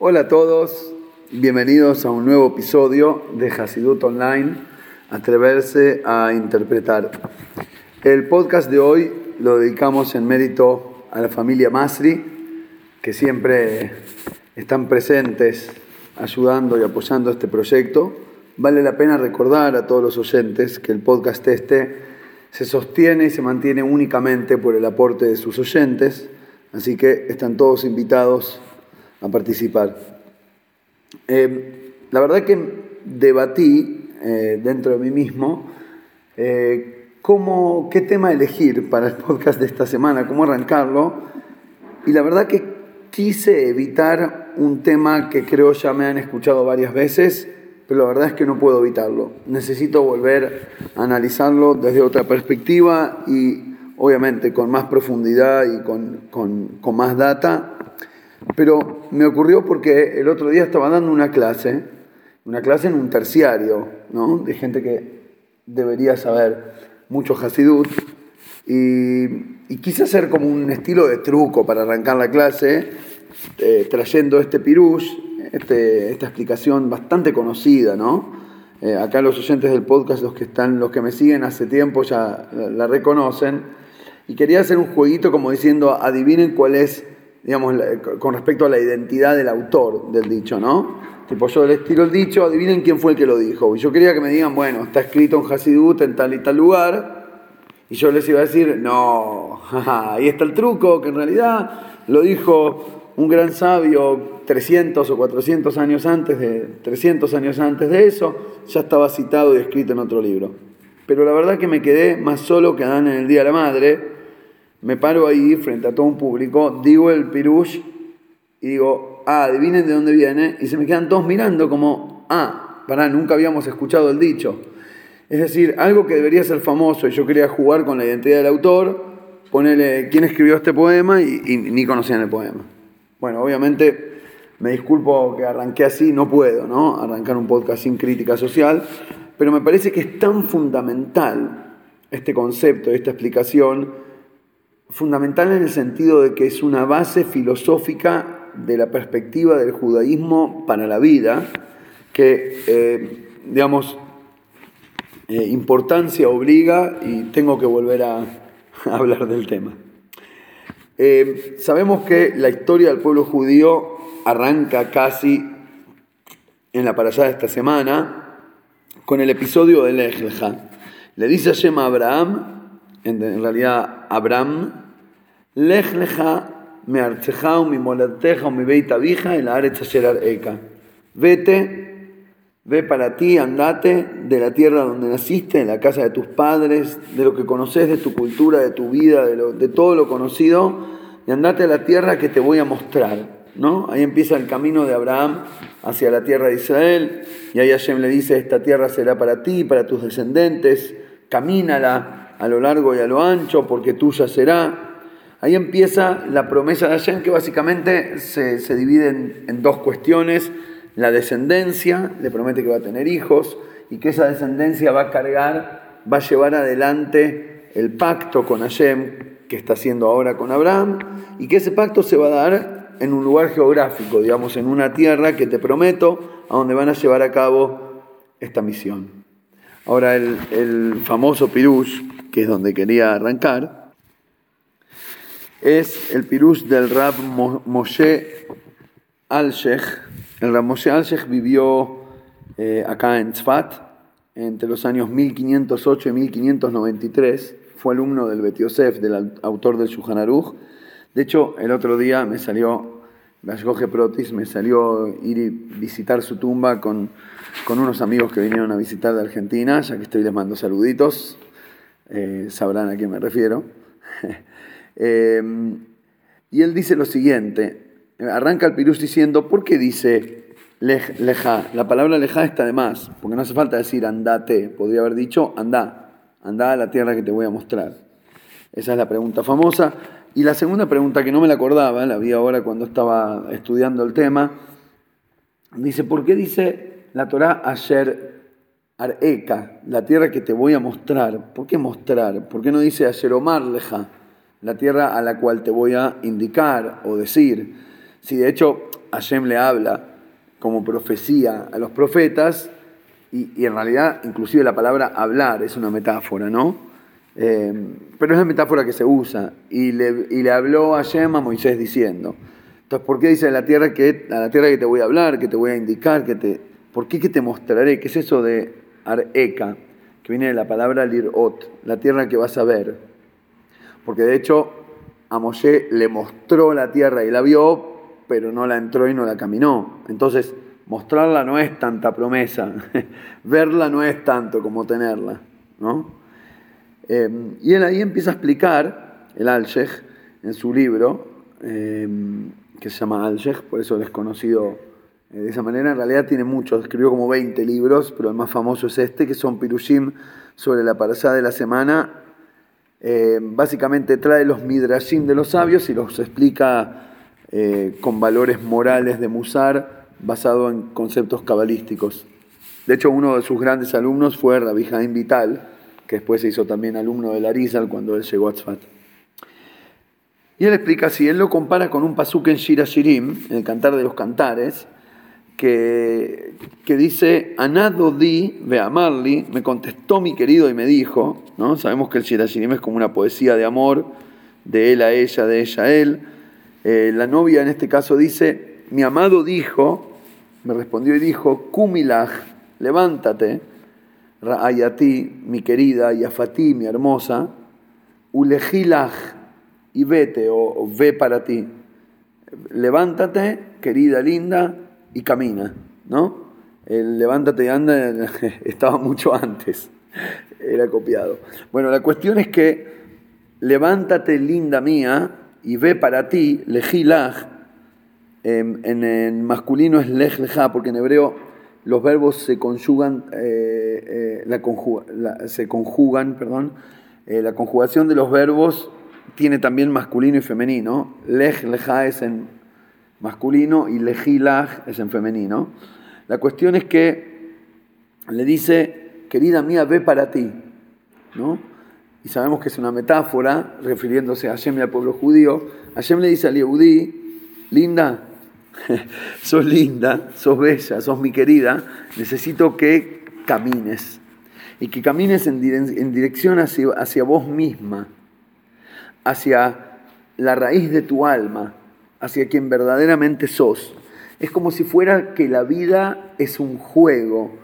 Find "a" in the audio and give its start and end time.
0.20-0.28, 2.04-2.10, 6.04-6.32, 11.12-11.20, 19.76-19.86, 50.96-51.02, 88.64-88.68, 98.40-98.42, 115.88-115.94, 158.02-158.24, 171.50-171.84, 191.62-191.66, 192.58-192.64, 202.44-202.48, 202.98-203.06, 212.76-212.80, 215.02-215.10, 216.18-216.20, 222.26-222.30, 226.50-226.56, 226.90-226.92, 227.22-227.32, 258.72-258.76, 262.88-262.96, 276.70-276.76, 277.44-277.50, 290.72-290.78, 295.16-295.20, 295.94-296.18, 301.72-301.78, 311.34-311.40, 314.30-314.38, 315.00-315.04, 315.72-315.76, 322.56-322.64, 325.28-325.38, 338.30-338.32, 368.48-368.54, 385.02-385.12, 385.84-385.92, 444.48-444.50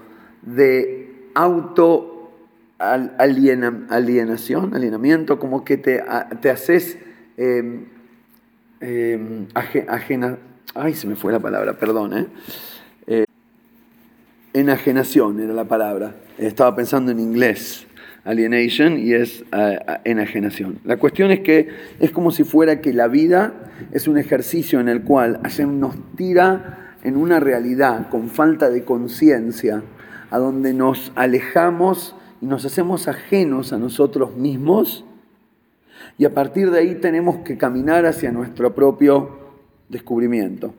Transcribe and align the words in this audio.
de 0.42 1.30
auto 1.34 2.30
alienación, 2.78 4.74
alienamiento, 4.74 5.38
como 5.38 5.64
que 5.64 5.78
te, 5.78 6.04
te 6.42 6.50
haces 6.50 6.98
em, 7.38 7.86
em, 8.80 9.46
ajena, 9.54 10.38
ay 10.74 10.94
se 10.94 11.06
me 11.06 11.16
fue 11.16 11.32
la 11.32 11.40
palabra, 11.40 11.78
perdón, 11.78 12.16
¿eh? 12.16 12.26
eh 13.06 13.24
enajenación 14.52 15.40
era 15.40 15.52
la 15.52 15.64
palabra, 15.64 16.16
estaba 16.38 16.74
pensando 16.74 17.12
en 17.12 17.20
inglés 17.20 17.86
alienation 18.24 18.98
y 18.98 19.12
es 19.14 19.44
eh, 19.52 19.78
enajenación. 20.04 20.78
La 20.84 20.96
cuestión 20.96 21.30
es 21.30 21.40
que 21.40 21.68
es 21.98 22.10
como 22.10 22.30
si 22.30 22.44
fuera 22.44 22.80
que 22.80 22.92
la 22.92 23.08
vida 23.08 23.54
es 23.92 24.08
un 24.08 24.18
ejercicio 24.18 24.80
en 24.80 24.88
el 24.88 25.02
cual 25.02 25.40
Hashem 25.42 25.80
nos 25.80 25.94
tira 26.16 26.96
en 27.02 27.16
una 27.16 27.40
realidad 27.40 28.08
con 28.08 28.28
falta 28.28 28.70
de 28.70 28.84
conciencia, 28.84 29.82
a 30.30 30.38
donde 30.38 30.74
nos 30.74 31.12
alejamos 31.16 32.14
y 32.40 32.46
nos 32.46 32.64
hacemos 32.64 33.08
ajenos 33.08 33.72
a 33.72 33.78
nosotros 33.78 34.36
mismos, 34.36 35.04
y 36.18 36.24
a 36.24 36.34
partir 36.34 36.70
de 36.70 36.78
ahí 36.78 36.94
tenemos 36.96 37.38
que 37.38 37.56
caminar 37.56 38.06
hacia 38.06 38.30
nuestro 38.30 38.74
propio 38.74 39.38
descubrimiento. 39.88 40.74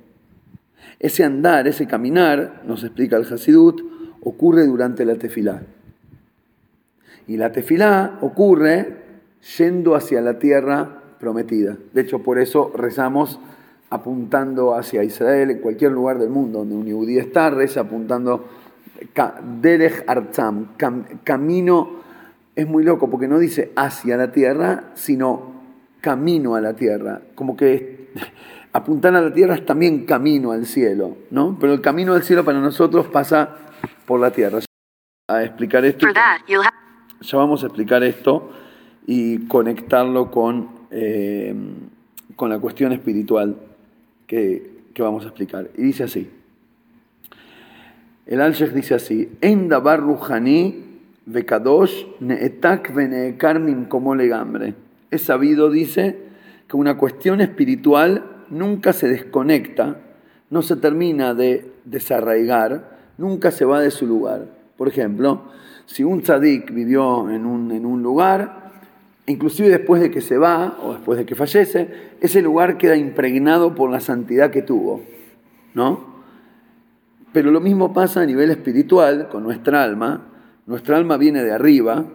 Ese 0.99 1.23
andar, 1.23 1.67
ese 1.67 1.87
caminar, 1.87 2.61
nos 2.65 2.83
explica 2.83 3.17
el 3.17 3.23
Hasidut, 3.23 3.81
ocurre 4.21 4.65
durante 4.67 5.03
la 5.05 5.15
tefilá. 5.15 5.63
Y 7.31 7.37
la 7.37 7.53
tefilá 7.53 8.17
ocurre 8.19 8.97
yendo 9.57 9.95
hacia 9.95 10.19
la 10.19 10.37
tierra 10.37 11.01
prometida. 11.17 11.77
De 11.93 12.01
hecho, 12.01 12.19
por 12.19 12.39
eso 12.39 12.73
rezamos 12.75 13.39
apuntando 13.89 14.75
hacia 14.75 15.01
Israel, 15.01 15.49
en 15.49 15.59
cualquier 15.59 15.93
lugar 15.93 16.19
del 16.19 16.29
mundo 16.29 16.59
donde 16.59 16.75
un 16.75 16.85
yudí 16.87 17.17
está, 17.19 17.49
reza 17.49 17.81
apuntando 17.81 18.49
Derech 19.61 20.03
Artzam, 20.07 20.71
camino, 21.23 22.01
es 22.53 22.67
muy 22.67 22.83
loco 22.83 23.09
porque 23.09 23.29
no 23.29 23.39
dice 23.39 23.71
hacia 23.77 24.17
la 24.17 24.33
tierra, 24.33 24.91
sino 24.95 25.53
camino 26.01 26.55
a 26.55 26.59
la 26.59 26.73
tierra, 26.73 27.21
como 27.33 27.55
que 27.55 28.09
apuntar 28.73 29.15
a 29.15 29.21
la 29.21 29.33
tierra 29.33 29.55
es 29.55 29.65
también 29.65 30.05
camino 30.05 30.51
al 30.51 30.65
cielo, 30.65 31.15
¿no? 31.29 31.57
Pero 31.61 31.71
el 31.71 31.79
camino 31.79 32.13
al 32.13 32.23
cielo 32.23 32.43
para 32.43 32.59
nosotros 32.59 33.07
pasa 33.07 33.55
por 34.05 34.19
la 34.19 34.31
tierra. 34.31 34.59
A 35.29 35.43
explicar 35.43 35.85
esto. 35.85 36.07
Ya 37.21 37.37
vamos 37.37 37.63
a 37.63 37.67
explicar 37.67 38.03
esto 38.03 38.49
y 39.05 39.45
conectarlo 39.47 40.31
con, 40.31 40.69
eh, 40.89 41.53
con 42.35 42.49
la 42.49 42.59
cuestión 42.59 42.91
espiritual 42.93 43.57
que, 44.25 44.71
vamos 44.97 45.23
a 45.25 45.27
explicar. 45.27 45.69
Y 45.77 45.83
dice 45.83 46.03
así. 46.03 46.29
El 48.25 48.41
al 48.41 48.53
dice 48.53 48.95
así, 48.95 49.29
En 49.41 49.67
dabar 49.67 50.01
vekadosh 51.25 52.05
neetak 52.19 52.91
como 53.87 54.15
legambre. 54.15 54.75
Es 55.09 55.23
sabido, 55.23 55.69
dice, 55.69 56.17
que 56.67 56.77
una 56.77 56.97
cuestión 56.97 57.41
espiritual 57.41 58.23
nunca 58.49 58.93
se 58.93 59.07
desconecta, 59.09 59.97
no 60.49 60.61
se 60.61 60.75
termina 60.75 61.33
de 61.33 61.71
desarraigar, 61.85 62.97
nunca 63.17 63.51
se 63.51 63.65
va 63.65 63.81
de 63.81 63.91
su 63.91 64.07
lugar. 64.07 64.45
Por 64.77 64.87
ejemplo, 64.87 65.51
si 65.93 66.03
un 66.03 66.21
tzadik 66.21 66.73
vivió 66.73 67.29
en 67.29 67.45
un, 67.45 67.71
en 67.71 67.85
un 67.85 68.01
lugar, 68.01 68.71
inclusive 69.27 69.69
después 69.69 70.01
de 70.01 70.09
que 70.09 70.21
se 70.21 70.37
va 70.37 70.77
o 70.81 70.93
después 70.93 71.17
de 71.19 71.25
que 71.25 71.35
fallece, 71.35 72.11
ese 72.21 72.41
lugar 72.41 72.77
queda 72.77 72.95
impregnado 72.95 73.75
por 73.75 73.89
la 73.89 73.99
santidad 73.99 74.51
que 74.51 74.61
tuvo, 74.61 75.01
¿no? 75.73 76.11
Pero 77.33 77.51
lo 77.51 77.59
mismo 77.59 77.93
pasa 77.93 78.21
a 78.21 78.25
nivel 78.25 78.51
espiritual 78.51 79.29
con 79.29 79.43
nuestra 79.43 79.83
alma. 79.83 80.27
Nuestra 80.65 80.97
alma 80.97 81.17
viene 81.17 81.43
de 81.43 81.51
arriba, 81.51 82.05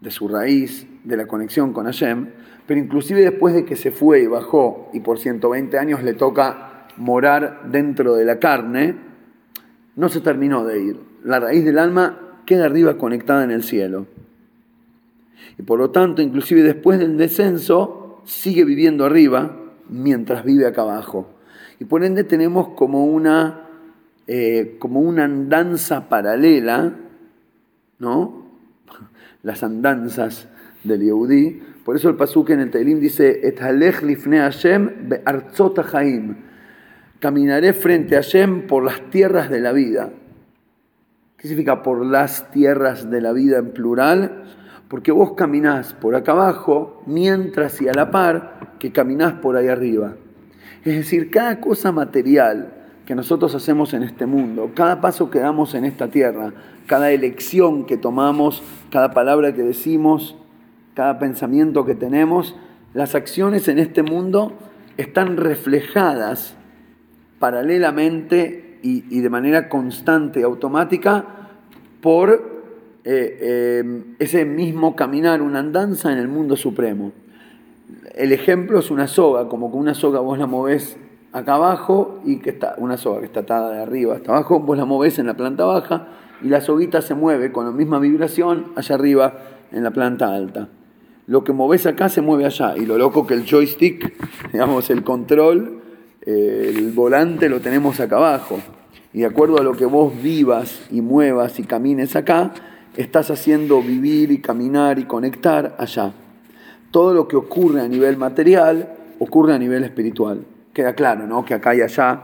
de 0.00 0.10
su 0.10 0.28
raíz, 0.28 0.86
de 1.02 1.16
la 1.16 1.26
conexión 1.26 1.72
con 1.72 1.86
Hashem, 1.86 2.28
pero 2.66 2.80
inclusive 2.80 3.20
después 3.20 3.54
de 3.54 3.64
que 3.64 3.76
se 3.76 3.90
fue 3.90 4.20
y 4.20 4.26
bajó 4.26 4.90
y 4.92 5.00
por 5.00 5.18
120 5.18 5.78
años 5.78 6.02
le 6.02 6.14
toca 6.14 6.86
morar 6.96 7.62
dentro 7.70 8.14
de 8.14 8.24
la 8.24 8.38
carne, 8.38 8.96
no 9.96 10.08
se 10.08 10.20
terminó 10.20 10.64
de 10.64 10.82
ir. 10.82 11.00
La 11.22 11.40
raíz 11.40 11.64
del 11.64 11.78
alma 11.78 12.23
queda 12.44 12.66
arriba 12.66 12.98
conectada 12.98 13.44
en 13.44 13.50
el 13.50 13.62
cielo. 13.62 14.06
Y 15.58 15.62
por 15.62 15.78
lo 15.78 15.90
tanto, 15.90 16.22
inclusive 16.22 16.62
después 16.62 16.98
del 16.98 17.16
descenso, 17.16 18.22
sigue 18.24 18.64
viviendo 18.64 19.04
arriba 19.04 19.56
mientras 19.88 20.44
vive 20.44 20.66
acá 20.66 20.82
abajo. 20.82 21.30
Y 21.78 21.84
por 21.84 22.04
ende 22.04 22.24
tenemos 22.24 22.68
como 22.70 23.06
una, 23.06 23.68
eh, 24.26 24.76
como 24.78 25.00
una 25.00 25.24
andanza 25.24 26.08
paralela, 26.08 26.94
¿no? 27.98 28.44
Las 29.42 29.62
andanzas 29.62 30.48
del 30.82 31.02
Yehudi. 31.02 31.62
Por 31.84 31.96
eso 31.96 32.08
el 32.08 32.16
pasuk 32.16 32.50
en 32.50 32.60
el 32.60 32.70
Teilim 32.70 32.98
dice, 32.98 33.40
Et 33.46 33.60
lifne 34.02 34.38
Hashem 34.38 34.90
Caminaré 37.20 37.72
frente 37.72 38.16
a 38.16 38.22
Hashem 38.22 38.66
por 38.66 38.84
las 38.84 39.10
tierras 39.10 39.48
de 39.50 39.60
la 39.60 39.72
vida. 39.72 40.10
¿Qué 41.44 41.48
significa 41.48 41.82
por 41.82 42.06
las 42.06 42.50
tierras 42.52 43.10
de 43.10 43.20
la 43.20 43.32
vida 43.32 43.58
en 43.58 43.72
plural? 43.72 44.44
Porque 44.88 45.12
vos 45.12 45.34
caminás 45.34 45.92
por 45.92 46.14
acá 46.14 46.32
abajo 46.32 47.02
mientras 47.04 47.82
y 47.82 47.88
a 47.88 47.92
la 47.92 48.10
par 48.10 48.76
que 48.78 48.92
caminás 48.92 49.34
por 49.34 49.58
ahí 49.58 49.68
arriba. 49.68 50.14
Es 50.86 50.96
decir, 50.96 51.30
cada 51.30 51.60
cosa 51.60 51.92
material 51.92 52.72
que 53.04 53.14
nosotros 53.14 53.54
hacemos 53.54 53.92
en 53.92 54.04
este 54.04 54.24
mundo, 54.24 54.70
cada 54.74 55.02
paso 55.02 55.28
que 55.28 55.38
damos 55.38 55.74
en 55.74 55.84
esta 55.84 56.08
tierra, 56.08 56.54
cada 56.86 57.10
elección 57.10 57.84
que 57.84 57.98
tomamos, 57.98 58.62
cada 58.90 59.10
palabra 59.10 59.52
que 59.52 59.64
decimos, 59.64 60.38
cada 60.94 61.18
pensamiento 61.18 61.84
que 61.84 61.94
tenemos, 61.94 62.56
las 62.94 63.14
acciones 63.14 63.68
en 63.68 63.78
este 63.78 64.02
mundo 64.02 64.54
están 64.96 65.36
reflejadas 65.36 66.56
paralelamente 67.38 68.63
y, 68.84 69.20
de 69.20 69.30
manera 69.30 69.70
constante, 69.70 70.42
automática, 70.42 71.24
por 72.02 72.32
eh, 73.02 73.38
eh, 73.40 74.04
ese 74.18 74.44
mismo 74.44 74.94
caminar, 74.94 75.40
una 75.40 75.60
andanza 75.60 76.12
en 76.12 76.18
el 76.18 76.28
mundo 76.28 76.54
supremo. 76.54 77.12
El 78.14 78.32
ejemplo 78.32 78.78
es 78.78 78.90
una 78.90 79.06
soga, 79.06 79.48
como 79.48 79.70
que 79.70 79.78
una 79.78 79.94
soga 79.94 80.20
vos 80.20 80.38
la 80.38 80.46
movés 80.46 80.98
acá 81.32 81.54
abajo 81.54 82.20
y 82.26 82.40
que 82.40 82.50
está, 82.50 82.74
una 82.76 82.98
soga 82.98 83.20
que 83.20 83.26
está 83.26 83.40
atada 83.40 83.70
de 83.70 83.82
arriba 83.82 84.16
hasta 84.16 84.32
abajo, 84.32 84.60
vos 84.60 84.76
la 84.76 84.84
movés 84.84 85.18
en 85.18 85.26
la 85.26 85.34
planta 85.34 85.64
baja 85.64 86.08
y 86.42 86.48
la 86.48 86.60
soguita 86.60 87.00
se 87.00 87.14
mueve 87.14 87.52
con 87.52 87.64
la 87.64 87.72
misma 87.72 87.98
vibración 87.98 88.66
allá 88.76 88.96
arriba 88.96 89.38
en 89.72 89.82
la 89.82 89.92
planta 89.92 90.34
alta. 90.34 90.68
Lo 91.26 91.42
que 91.42 91.54
movés 91.54 91.86
acá 91.86 92.10
se 92.10 92.20
mueve 92.20 92.44
allá 92.44 92.76
y 92.76 92.84
lo 92.84 92.98
loco 92.98 93.26
que 93.26 93.32
el 93.32 93.46
joystick, 93.46 94.12
digamos, 94.52 94.90
el 94.90 95.02
control, 95.02 95.83
el 96.26 96.92
volante 96.92 97.48
lo 97.48 97.60
tenemos 97.60 98.00
acá 98.00 98.16
abajo. 98.16 98.60
Y 99.12 99.20
de 99.20 99.26
acuerdo 99.26 99.58
a 99.58 99.62
lo 99.62 99.72
que 99.74 99.84
vos 99.84 100.12
vivas 100.22 100.82
y 100.90 101.00
muevas 101.00 101.58
y 101.58 101.64
camines 101.64 102.16
acá, 102.16 102.52
estás 102.96 103.30
haciendo 103.30 103.80
vivir 103.82 104.30
y 104.30 104.38
caminar 104.38 104.98
y 104.98 105.04
conectar 105.04 105.76
allá. 105.78 106.12
Todo 106.90 107.14
lo 107.14 107.28
que 107.28 107.36
ocurre 107.36 107.80
a 107.80 107.88
nivel 107.88 108.16
material 108.16 108.94
ocurre 109.18 109.54
a 109.54 109.58
nivel 109.58 109.84
espiritual. 109.84 110.44
Queda 110.72 110.94
claro, 110.94 111.26
¿no? 111.26 111.44
Que 111.44 111.54
acá 111.54 111.74
y 111.74 111.80
allá, 111.80 112.20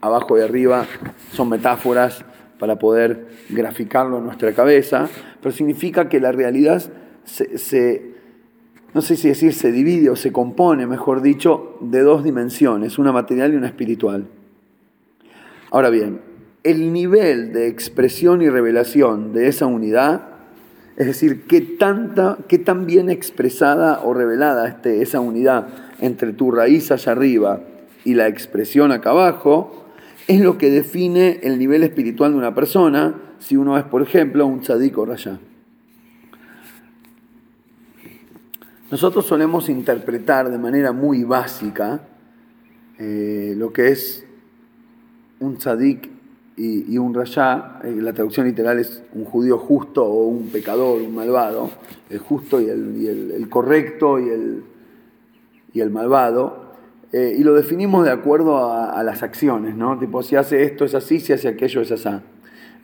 abajo 0.00 0.38
y 0.38 0.42
arriba, 0.42 0.86
son 1.32 1.48
metáforas 1.48 2.24
para 2.58 2.78
poder 2.78 3.26
graficarlo 3.50 4.18
en 4.18 4.24
nuestra 4.24 4.52
cabeza, 4.52 5.08
pero 5.40 5.54
significa 5.54 6.08
que 6.08 6.20
la 6.20 6.32
realidad 6.32 6.82
se, 7.24 8.13
no 8.94 9.02
sé 9.02 9.16
si 9.16 9.28
decir 9.28 9.52
se 9.52 9.72
divide 9.72 10.08
o 10.08 10.16
se 10.16 10.32
compone, 10.32 10.86
mejor 10.86 11.20
dicho, 11.20 11.76
de 11.80 12.00
dos 12.00 12.24
dimensiones, 12.24 12.98
una 12.98 13.12
material 13.12 13.52
y 13.52 13.56
una 13.56 13.66
espiritual. 13.66 14.26
Ahora 15.70 15.90
bien, 15.90 16.20
el 16.62 16.92
nivel 16.92 17.52
de 17.52 17.66
expresión 17.66 18.40
y 18.40 18.48
revelación 18.48 19.32
de 19.32 19.48
esa 19.48 19.66
unidad 19.66 20.34
es 20.96 21.06
decir, 21.06 21.42
qué, 21.46 21.60
tanta, 21.60 22.38
qué 22.46 22.58
tan 22.58 22.86
bien 22.86 23.10
expresada 23.10 24.00
o 24.04 24.14
revelada 24.14 24.68
esté 24.68 25.02
esa 25.02 25.18
unidad 25.18 25.66
entre 26.00 26.32
tu 26.32 26.52
raíz 26.52 26.92
allá 26.92 27.12
arriba 27.12 27.60
y 28.04 28.14
la 28.14 28.28
expresión 28.28 28.92
acá 28.92 29.10
abajo, 29.10 29.86
es 30.28 30.40
lo 30.40 30.56
que 30.56 30.70
define 30.70 31.40
el 31.42 31.58
nivel 31.58 31.82
espiritual 31.82 32.32
de 32.32 32.38
una 32.38 32.54
persona 32.54 33.14
si 33.40 33.56
uno 33.56 33.76
es, 33.76 33.84
por 33.84 34.02
ejemplo, 34.02 34.46
un 34.46 34.60
tzadik 34.60 34.96
o 34.96 35.04
rayá. 35.04 35.38
Nosotros 38.94 39.26
solemos 39.26 39.68
interpretar 39.68 40.48
de 40.48 40.56
manera 40.56 40.92
muy 40.92 41.24
básica 41.24 42.02
eh, 42.96 43.52
lo 43.56 43.72
que 43.72 43.88
es 43.88 44.24
un 45.40 45.56
tzadik 45.56 46.10
y, 46.56 46.96
un 46.96 47.12
rayá, 47.12 47.80
eh, 47.82 47.92
la 48.00 48.12
traducción 48.12 48.46
literal 48.46 48.78
es 48.78 49.02
un 49.12 49.24
judío 49.24 49.58
justo 49.58 50.04
o 50.04 50.28
un 50.28 50.46
pecador, 50.46 51.02
un 51.02 51.12
malvado, 51.12 51.72
el 52.08 52.20
justo 52.20 52.60
y 52.60 52.68
el, 52.68 53.48
correcto 53.50 54.20
y 54.20 54.28
el, 54.28 54.62
y 55.72 55.80
el 55.80 55.90
malvado, 55.90 56.76
eh, 57.10 57.34
y 57.36 57.42
lo 57.42 57.52
definimos 57.54 58.04
de 58.04 58.12
acuerdo 58.12 58.72
a, 58.72 59.02
las 59.02 59.24
acciones, 59.24 59.74
¿no? 59.74 59.98
Tipo, 59.98 60.22
si 60.22 60.36
hace 60.36 60.62
esto 60.62 60.84
es 60.84 60.94
así, 60.94 61.18
si 61.18 61.32
hace 61.32 61.48
aquello 61.48 61.80
es 61.80 61.90
así. 61.90 62.10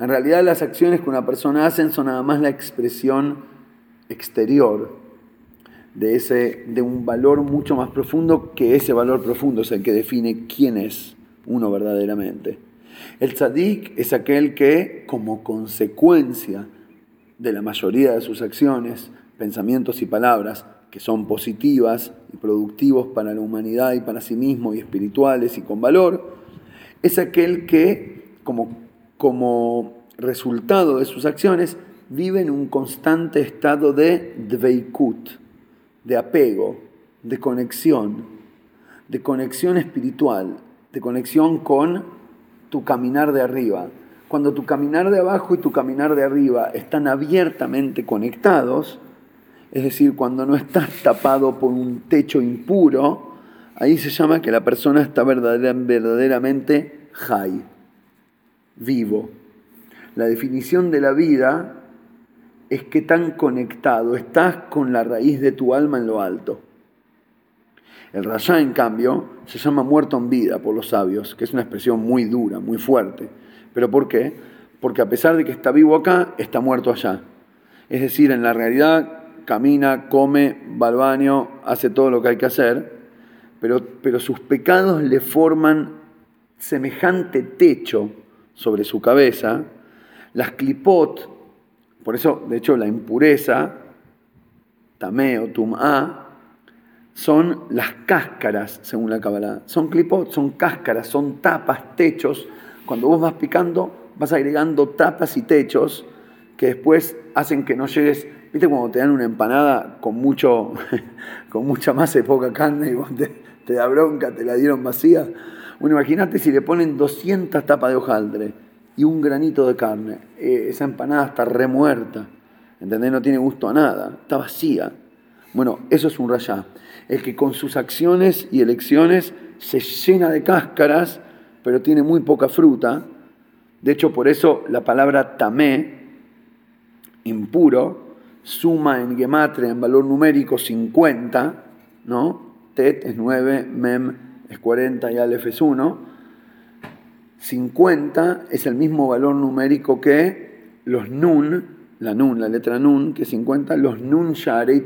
En 0.00 0.09
realidad 0.09 0.43
las 0.43 0.61
acciones 0.61 1.02
que 1.02 1.09
una 1.09 1.25
persona 1.25 1.67
hace 1.67 1.88
son 1.90 2.07
nada 2.07 2.25
más 2.25 2.40
la 2.40 2.49
expresión 2.49 3.45
exterior 4.09 5.00
de, 5.94 6.14
ese, 6.14 6.64
de 6.66 6.82
un 6.82 7.04
valor 7.04 7.42
mucho 7.42 7.76
más 7.76 7.90
profundo 7.90 8.52
que 8.54 8.76
ese 8.76 8.92
valor 8.92 9.23
profundo 9.23 9.62
es 9.62 9.73
el 9.73 9.82
que 9.82 9.92
define 9.92 10.47
quién 10.47 10.76
es 10.76 11.16
uno 11.47 11.70
verdaderamente. 11.70 12.59
El 13.18 13.35
tzadik 13.35 13.99
es 13.99 14.12
aquel 14.12 14.54
que, 14.54 15.04
como 15.06 15.42
consecuencia 15.42 16.66
de 17.38 17.52
la 17.52 17.62
mayoría 17.62 18.12
de 18.12 18.20
sus 18.20 18.42
acciones, 18.42 19.11
pensamientos 19.38 20.02
y 20.02 20.06
palabras, 20.06 20.66
que 20.90 21.00
son 21.00 21.26
positivas 21.26 22.12
y 22.32 22.37
productivos 22.37 23.09
para 23.09 23.32
la 23.32 23.40
humanidad 23.40 23.92
y 23.92 24.00
para 24.00 24.20
sí 24.20 24.37
mismo 24.37 24.75
y 24.75 24.78
espirituales 24.78 25.56
y 25.56 25.62
con 25.62 25.80
valor, 25.80 26.37
es 27.02 27.18
aquel 27.18 27.66
que, 27.66 28.35
como, 28.44 28.76
como 29.16 30.04
resultado 30.18 30.99
de 30.99 31.04
sus 31.04 31.25
acciones, 31.25 31.76
vive 32.11 32.40
en 32.40 32.50
un 32.50 32.66
constante 32.66 33.40
estado 33.40 33.92
de 33.92 34.35
dveikut, 34.49 35.39
de 36.11 36.17
apego, 36.17 36.76
de 37.23 37.38
conexión, 37.38 38.25
de 39.07 39.23
conexión 39.23 39.76
espiritual, 39.76 40.57
de 40.93 41.00
conexión 41.00 41.59
con 41.59 42.02
tu 42.69 42.83
caminar 42.83 43.33
de 43.33 43.43
arriba. 43.43 43.87
Cuando 44.26 44.52
tu 44.52 44.67
caminar 44.67 45.12
de 45.12 45.21
abajo 45.21 45.55
y 45.55 45.59
tu 45.59 45.71
caminar 45.71 46.17
de 46.17 46.25
arriba 46.25 46.73
están 46.75 47.07
abiertamente 47.07 48.05
conectados, 48.05 48.99
es 49.71 49.85
decir, 49.85 50.17
cuando 50.17 50.47
no 50.47 50.57
estás 50.57 50.90
tapado 51.05 51.61
por 51.61 51.71
un 51.71 52.00
techo 52.09 52.40
impuro, 52.40 53.37
ahí 53.76 53.97
se 53.97 54.11
llama 54.11 54.43
que 54.43 54.50
la 54.50 54.64
persona 54.64 55.02
está 55.02 55.23
verdaderamente 55.23 57.09
high, 57.12 57.62
vivo. 58.75 59.31
La 60.17 60.25
definición 60.25 60.90
de 60.90 61.00
la 61.02 61.12
vida 61.12 61.80
es 62.71 62.85
que 62.85 63.03
tan 63.03 63.33
conectado 63.33 64.15
estás 64.15 64.57
con 64.71 64.93
la 64.93 65.03
raíz 65.03 65.41
de 65.41 65.53
tu 65.53 65.75
alma 65.75 65.99
en 65.99 66.07
lo 66.07 66.23
alto. 66.23 66.61
El 68.12 68.25
rayá, 68.25 68.61
en 68.61 68.73
cambio, 68.73 69.25
se 69.47 69.59
llama 69.59 69.83
muerto 69.83 70.17
en 70.17 70.31
vida 70.31 70.59
por 70.59 70.75
los 70.75 70.89
sabios, 70.89 71.35
que 71.35 71.45
es 71.45 71.53
una 71.53 71.62
expresión 71.62 72.00
muy 72.00 72.25
dura, 72.25 72.61
muy 72.61 72.79
fuerte. 72.79 73.29
¿Pero 73.75 73.91
por 73.91 74.09
qué? 74.09 74.33
Porque 74.81 75.03
a 75.03 75.09
pesar 75.09 75.37
de 75.37 75.45
que 75.45 75.53
está 75.53 75.73
vivo 75.73 75.95
acá, 75.95 76.35
está 76.39 76.61
muerto 76.61 76.91
allá. 76.91 77.23
Es 77.89 78.00
decir, 78.00 78.31
en 78.31 78.43
la 78.43 78.53
realidad 78.53 79.25
camina, 79.45 80.09
come, 80.09 80.57
va 80.81 80.89
al 80.89 80.97
baño, 80.97 81.49
hace 81.65 81.91
todo 81.91 82.11
lo 82.11 82.23
que 82.23 82.29
hay 82.29 82.37
que 82.37 82.47
hacer, 82.47 83.00
pero, 83.61 83.85
pero 84.00 84.21
sus 84.21 84.41
pecados 84.41 85.03
le 85.03 85.21
forman 85.21 85.97
semejante 86.57 87.43
techo 87.43 88.11
sobre 88.55 88.85
su 88.85 89.00
cabeza. 89.00 89.65
Las 90.35 90.53
clipot, 90.53 91.39
por 92.11 92.17
eso, 92.17 92.45
de 92.49 92.57
hecho, 92.57 92.76
la 92.76 92.88
impureza, 92.88 93.71
tameo, 94.99 95.52
tum'a, 95.52 96.26
son 97.14 97.67
las 97.71 97.93
cáscaras, 98.05 98.81
según 98.83 99.11
la 99.11 99.21
Kabbalah. 99.21 99.62
Son 99.67 99.87
clipot, 99.87 100.29
son 100.33 100.50
cáscaras, 100.50 101.07
son 101.07 101.40
tapas, 101.40 101.95
techos. 101.95 102.49
Cuando 102.85 103.07
vos 103.07 103.21
vas 103.21 103.35
picando, 103.35 104.11
vas 104.19 104.33
agregando 104.33 104.88
tapas 104.88 105.37
y 105.37 105.43
techos 105.43 106.05
que 106.57 106.67
después 106.75 107.17
hacen 107.37 107.64
que 107.64 107.76
no 107.76 107.87
llegues. 107.87 108.26
¿Viste 108.52 108.67
cuando 108.67 108.90
te 108.90 108.99
dan 108.99 109.12
una 109.12 109.23
empanada 109.23 109.99
con, 110.00 110.17
mucho, 110.17 110.73
con 111.49 111.64
mucha 111.64 111.93
masa 111.93 112.19
y 112.19 112.23
poca 112.23 112.52
carne 112.52 112.90
y 112.90 112.95
vos 112.95 113.11
te, 113.14 113.73
da 113.73 113.87
bronca, 113.87 114.35
te 114.35 114.45
la 114.45 114.57
dieron 114.57 114.83
vacía? 114.83 115.29
Bueno, 115.79 115.95
imagínate 115.95 116.40
si 116.40 116.50
le 116.50 116.61
ponen 116.61 116.97
200 116.97 117.64
tapas 117.64 117.90
de 117.90 117.97
hojaldre 117.97 118.70
y 119.00 119.04
un 119.04 119.23
granito 119.23 119.66
de 119.66 119.76
carne. 119.76 120.19
Eh, 120.38 120.66
esa 120.69 120.85
empanada 120.85 121.28
está 121.28 121.47
remuerta. 121.47 122.26
¿Entendés? 122.80 123.11
No 123.11 123.23
tiene 123.23 123.38
gusto 123.38 123.66
a 123.66 123.73
nada. 123.73 124.19
Está 124.21 124.37
vacía. 124.37 124.92
Bueno, 125.54 125.78
eso 125.88 126.09
es 126.09 126.19
un 126.19 126.28
rayá 126.28 126.66
el 127.09 127.23
que 127.23 127.35
con 127.35 127.54
sus 127.54 127.78
acciones 127.78 128.47
y 128.52 128.61
elecciones 128.61 129.33
se 129.57 129.80
llena 129.80 130.28
de 130.28 130.42
cáscaras, 130.42 131.21
pero 131.64 131.80
tiene 131.80 132.02
muy 132.02 132.21
poca 132.21 132.50
fruta. 132.50 133.04
De 133.80 133.92
hecho, 133.92 134.12
por 134.12 134.28
eso 134.28 134.64
la 134.69 134.85
palabra 134.85 135.38
tamé, 135.38 135.95
impuro, 137.25 138.16
suma 138.42 139.00
en 139.00 139.16
gematria, 139.16 139.71
en 139.71 139.80
valor 139.80 140.04
numérico, 140.04 140.59
50, 140.59 141.64
¿no? 142.04 142.42
Tet 142.75 143.07
es 143.07 143.16
9, 143.16 143.64
mem 143.64 144.16
es 144.50 144.59
40 144.59 145.11
y 145.11 145.16
alef 145.16 145.47
es 145.47 145.62
1. 145.62 146.10
50 147.40 148.44
es 148.50 148.66
el 148.66 148.75
mismo 148.75 149.09
valor 149.09 149.35
numérico 149.35 150.00
que 150.00 150.80
los 150.85 151.09
nun, 151.09 151.64
la 151.99 152.14
nun, 152.14 152.38
la 152.38 152.49
letra 152.49 152.78
nun, 152.78 153.14
que 153.14 153.25
50, 153.25 153.76
los 153.76 153.99
nun 153.99 154.35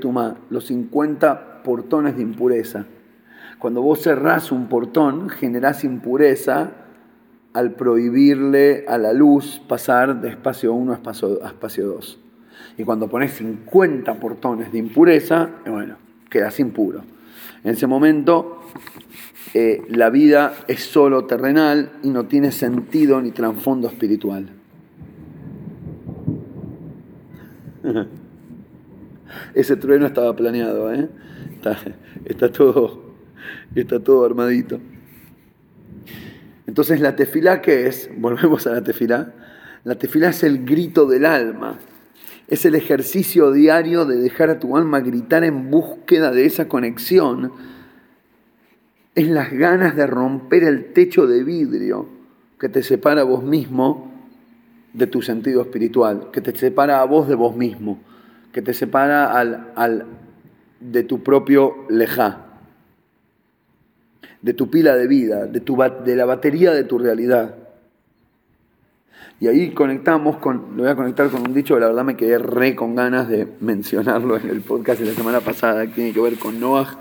tuma, 0.01 0.37
los 0.51 0.67
50 0.67 1.63
portones 1.63 2.17
de 2.17 2.23
impureza. 2.23 2.87
Cuando 3.59 3.83
vos 3.83 4.03
cerrás 4.03 4.53
un 4.53 4.69
portón, 4.69 5.29
generás 5.29 5.85
impureza 5.85 6.71
al 7.53 7.73
prohibirle 7.73 8.85
a 8.89 8.99
la 8.99 9.13
luz 9.13 9.61
pasar 9.69 10.21
de 10.21 10.29
espacio 10.29 10.75
1 10.75 10.93
a 10.93 11.49
espacio 11.49 11.87
2. 11.87 12.21
Y 12.79 12.85
cuando 12.85 13.09
pones 13.09 13.33
50 13.35 14.15
portones 14.15 14.73
de 14.73 14.79
impureza, 14.79 15.51
eh, 15.65 15.71
bueno, 15.71 15.97
quedas 16.31 16.59
impuro. 16.61 17.03
En 17.63 17.71
ese 17.71 17.87
momento 17.87 18.61
eh, 19.53 19.83
la 19.89 20.11
vida 20.11 20.55
es 20.69 20.85
solo 20.85 21.27
terrenal 21.27 21.93
y 22.03 22.09
no 22.09 22.25
tiene 22.27 22.51
sentido 22.51 23.21
ni 23.21 23.31
trasfondo 23.31 23.89
espiritual. 23.89 24.49
Ese 29.55 29.77
trueno 29.77 30.07
estaba 30.07 30.35
planeado, 30.35 30.93
¿eh? 30.93 31.09
está, 32.25 32.51
todo, 32.51 33.15
está 33.75 34.01
todo 34.01 34.25
armadito. 34.25 34.81
Entonces 36.67 37.01
la 37.01 37.15
tefilá, 37.15 37.61
¿qué 37.61 37.87
es? 37.87 38.11
Volvemos 38.17 38.67
a 38.67 38.73
la 38.73 38.83
tefilá. 38.83 39.33
La 39.85 39.97
tefilá 39.97 40.31
es 40.31 40.43
el 40.43 40.65
grito 40.65 41.07
del 41.07 41.27
alma. 41.27 41.79
Es 42.49 42.65
el 42.65 42.75
ejercicio 42.75 43.53
diario 43.53 44.05
de 44.05 44.17
dejar 44.17 44.51
a 44.51 44.59
tu 44.59 44.77
alma 44.77 45.01
gritar 45.01 45.45
en 45.45 45.71
búsqueda 45.71 46.31
de 46.31 46.47
esa 46.47 46.69
conexión. 46.69 47.53
Es 49.15 49.29
las 49.29 49.53
ganas 49.53 49.95
de 49.95 50.07
romper 50.07 50.65
el 50.65 50.93
techo 50.93 51.27
de 51.27 51.45
vidrio 51.45 52.09
que 52.59 52.69
te 52.69 52.83
separa 52.83 53.21
a 53.21 53.25
vos 53.25 53.45
mismo 53.45 54.11
de 54.93 55.07
tu 55.07 55.23
sentido 55.23 55.63
espiritual, 55.63 56.31
que 56.33 56.41
te 56.41 56.57
separa 56.57 57.01
a 57.01 57.05
vos 57.05 57.29
de 57.29 57.35
vos 57.35 57.57
mismo, 57.57 58.01
que 58.53 58.63
te 58.63 58.73
separa 58.73 59.39
al, 59.39 59.73
al, 59.75 60.07
de 60.81 61.03
tu 61.03 61.23
propio 61.23 61.87
lejá, 61.89 62.47
de 64.41 64.55
tu 64.55 64.71
pila 64.71 64.97
de 64.97 65.07
vida, 65.07 65.47
de, 65.47 65.61
tu, 65.61 65.77
de 65.77 66.17
la 66.17 66.25
batería 66.25 66.73
de 66.73 66.85
tu 66.85 66.99
realidad. 66.99 67.57
Y 69.41 69.49
ahí 69.49 69.71
conectamos 69.71 70.37
con, 70.37 70.77
lo 70.77 70.85
voy 70.85 70.93
a 70.93 70.97
conectar 70.97 71.29
con 71.29 71.43
un 71.43 71.53
dicho 71.53 71.79
la 71.79 71.89
verdad 71.89 72.05
me 72.05 72.17
quedé 72.17 72.39
re 72.39 72.77
con 72.77 72.95
ganas 72.95 73.29
de 73.29 73.49
mencionarlo 73.61 74.37
en 74.37 74.49
el 74.49 74.61
podcast 74.61 75.01
de 75.01 75.07
la 75.07 75.13
semana 75.13 75.41
pasada, 75.41 75.87
que 75.87 75.93
tiene 75.93 76.13
que 76.13 76.21
ver 76.21 76.39
con 76.39 76.61
Noah, 76.61 76.99